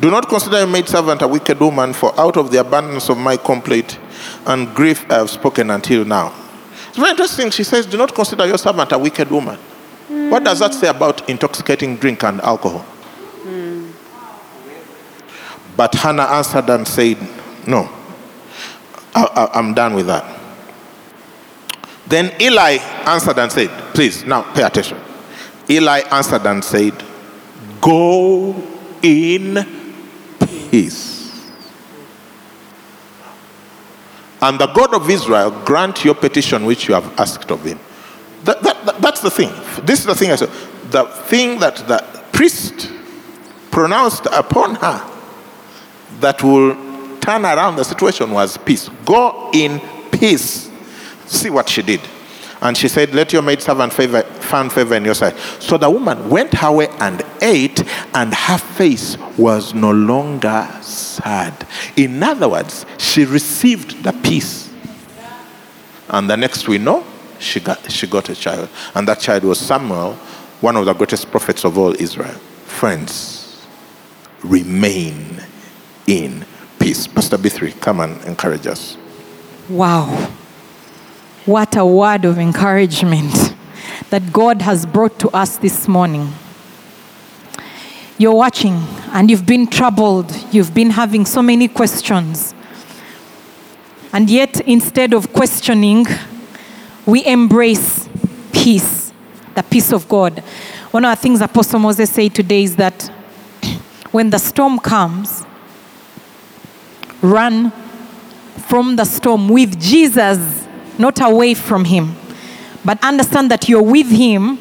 Do 0.00 0.10
not 0.10 0.28
consider 0.28 0.58
your 0.58 0.66
maidservant 0.66 1.22
a 1.22 1.28
wicked 1.28 1.60
woman, 1.60 1.92
for 1.92 2.18
out 2.18 2.36
of 2.36 2.50
the 2.50 2.58
abundance 2.58 3.08
of 3.08 3.16
my 3.16 3.36
complaint 3.36 3.98
and 4.44 4.74
grief 4.74 5.08
I 5.08 5.14
have 5.14 5.30
spoken 5.30 5.70
until 5.70 6.04
now. 6.04 6.34
It's 6.88 6.98
very 6.98 7.10
interesting. 7.10 7.50
She 7.50 7.62
says, 7.62 7.86
Do 7.86 7.96
not 7.96 8.12
consider 8.12 8.44
your 8.44 8.58
servant 8.58 8.90
a 8.90 8.98
wicked 8.98 9.30
woman. 9.30 9.56
What 10.30 10.42
does 10.42 10.58
that 10.58 10.74
say 10.74 10.88
about 10.88 11.28
intoxicating 11.28 11.96
drink 11.96 12.24
and 12.24 12.40
alcohol? 12.40 12.80
Hmm. 12.80 13.90
But 15.76 15.94
Hannah 15.94 16.24
answered 16.24 16.68
and 16.70 16.88
said, 16.88 17.18
No, 17.66 17.88
I, 19.16 19.58
am 19.58 19.72
done 19.72 19.94
with 19.94 20.06
that. 20.06 20.40
Then 22.06 22.32
Eli 22.40 22.76
answered 23.06 23.38
and 23.38 23.50
said, 23.50 23.70
Please, 23.94 24.24
now 24.24 24.42
pay 24.52 24.62
attention. 24.62 24.98
Eli 25.68 26.00
answered 26.10 26.46
and 26.46 26.62
said, 26.62 26.92
Go 27.80 28.54
in 29.02 29.66
peace. 30.70 31.50
And 34.42 34.58
the 34.58 34.66
God 34.66 34.94
of 34.94 35.08
Israel 35.08 35.50
grant 35.64 36.04
your 36.04 36.14
petition 36.14 36.64
which 36.66 36.86
you 36.86 36.94
have 36.94 37.18
asked 37.18 37.50
of 37.50 37.64
him. 37.64 37.80
That, 38.44 38.62
that, 38.62 38.84
that, 38.84 39.00
that's 39.00 39.20
the 39.22 39.30
thing. 39.30 39.50
This 39.84 40.00
is 40.00 40.06
the 40.06 40.14
thing 40.14 40.30
I 40.30 40.36
said. 40.36 40.50
The 40.90 41.04
thing 41.04 41.58
that 41.60 41.76
the 41.88 42.04
priest 42.32 42.92
pronounced 43.70 44.26
upon 44.26 44.76
her 44.76 45.10
that 46.20 46.42
will 46.42 46.74
turn 47.20 47.44
around 47.44 47.76
the 47.76 47.84
situation 47.84 48.30
was 48.30 48.56
peace. 48.56 48.88
Go 49.04 49.50
in 49.52 49.80
peace. 50.10 50.70
See 51.26 51.50
what 51.50 51.68
she 51.68 51.82
did. 51.82 52.00
And 52.62 52.76
she 52.76 52.88
said, 52.88 53.14
Let 53.14 53.32
your 53.32 53.42
maid 53.42 53.60
servant 53.60 53.92
favor, 53.92 54.22
find 54.22 54.72
favor 54.72 54.94
in 54.94 55.04
your 55.04 55.14
sight. 55.14 55.36
So 55.60 55.76
the 55.76 55.90
woman 55.90 56.30
went 56.30 56.54
her 56.54 56.72
way 56.72 56.88
and 57.00 57.22
ate, 57.42 57.84
and 58.14 58.34
her 58.34 58.58
face 58.58 59.18
was 59.36 59.74
no 59.74 59.92
longer 59.92 60.68
sad. 60.80 61.66
In 61.96 62.22
other 62.22 62.48
words, 62.48 62.86
she 62.98 63.24
received 63.24 64.02
the 64.02 64.12
peace. 64.12 64.72
And 66.08 66.30
the 66.30 66.36
next 66.36 66.68
we 66.68 66.78
know, 66.78 67.04
she 67.38 67.60
got, 67.60 67.90
she 67.90 68.06
got 68.06 68.28
a 68.28 68.34
child. 68.34 68.68
And 68.94 69.06
that 69.08 69.20
child 69.20 69.44
was 69.44 69.58
Samuel, 69.58 70.14
one 70.60 70.76
of 70.76 70.86
the 70.86 70.94
greatest 70.94 71.30
prophets 71.30 71.64
of 71.64 71.76
all 71.76 71.94
Israel. 72.00 72.34
Friends, 72.64 73.66
remain 74.42 75.42
in 76.06 76.44
peace. 76.86 77.08
Pastor 77.08 77.36
B3, 77.36 77.80
come 77.80 77.98
and 77.98 78.22
encourage 78.26 78.64
us. 78.68 78.96
Wow. 79.68 80.06
What 81.44 81.76
a 81.76 81.84
word 81.84 82.24
of 82.24 82.38
encouragement 82.38 83.56
that 84.10 84.32
God 84.32 84.62
has 84.62 84.86
brought 84.86 85.18
to 85.18 85.28
us 85.30 85.56
this 85.56 85.88
morning. 85.88 86.32
You're 88.18 88.36
watching 88.36 88.74
and 89.10 89.28
you've 89.28 89.46
been 89.46 89.66
troubled, 89.66 90.30
you've 90.52 90.72
been 90.74 90.90
having 90.90 91.26
so 91.26 91.42
many 91.42 91.66
questions. 91.66 92.54
And 94.12 94.30
yet, 94.30 94.60
instead 94.60 95.12
of 95.12 95.32
questioning, 95.32 96.06
we 97.04 97.26
embrace 97.26 98.08
peace, 98.52 99.12
the 99.56 99.64
peace 99.64 99.92
of 99.92 100.08
God. 100.08 100.38
One 100.92 101.04
of 101.04 101.18
the 101.18 101.20
things 101.20 101.40
Apostle 101.40 101.80
Moses 101.80 102.12
said 102.12 102.32
today 102.32 102.62
is 102.62 102.76
that 102.76 103.10
when 104.12 104.30
the 104.30 104.38
storm 104.38 104.78
comes, 104.78 105.45
run 107.22 107.70
from 108.68 108.96
the 108.96 109.04
storm 109.04 109.48
with 109.48 109.80
Jesus, 109.80 110.66
not 110.98 111.20
away 111.20 111.54
from 111.54 111.84
him. 111.84 112.16
But 112.84 113.02
understand 113.02 113.50
that 113.50 113.68
you're 113.68 113.82
with 113.82 114.10
him 114.10 114.58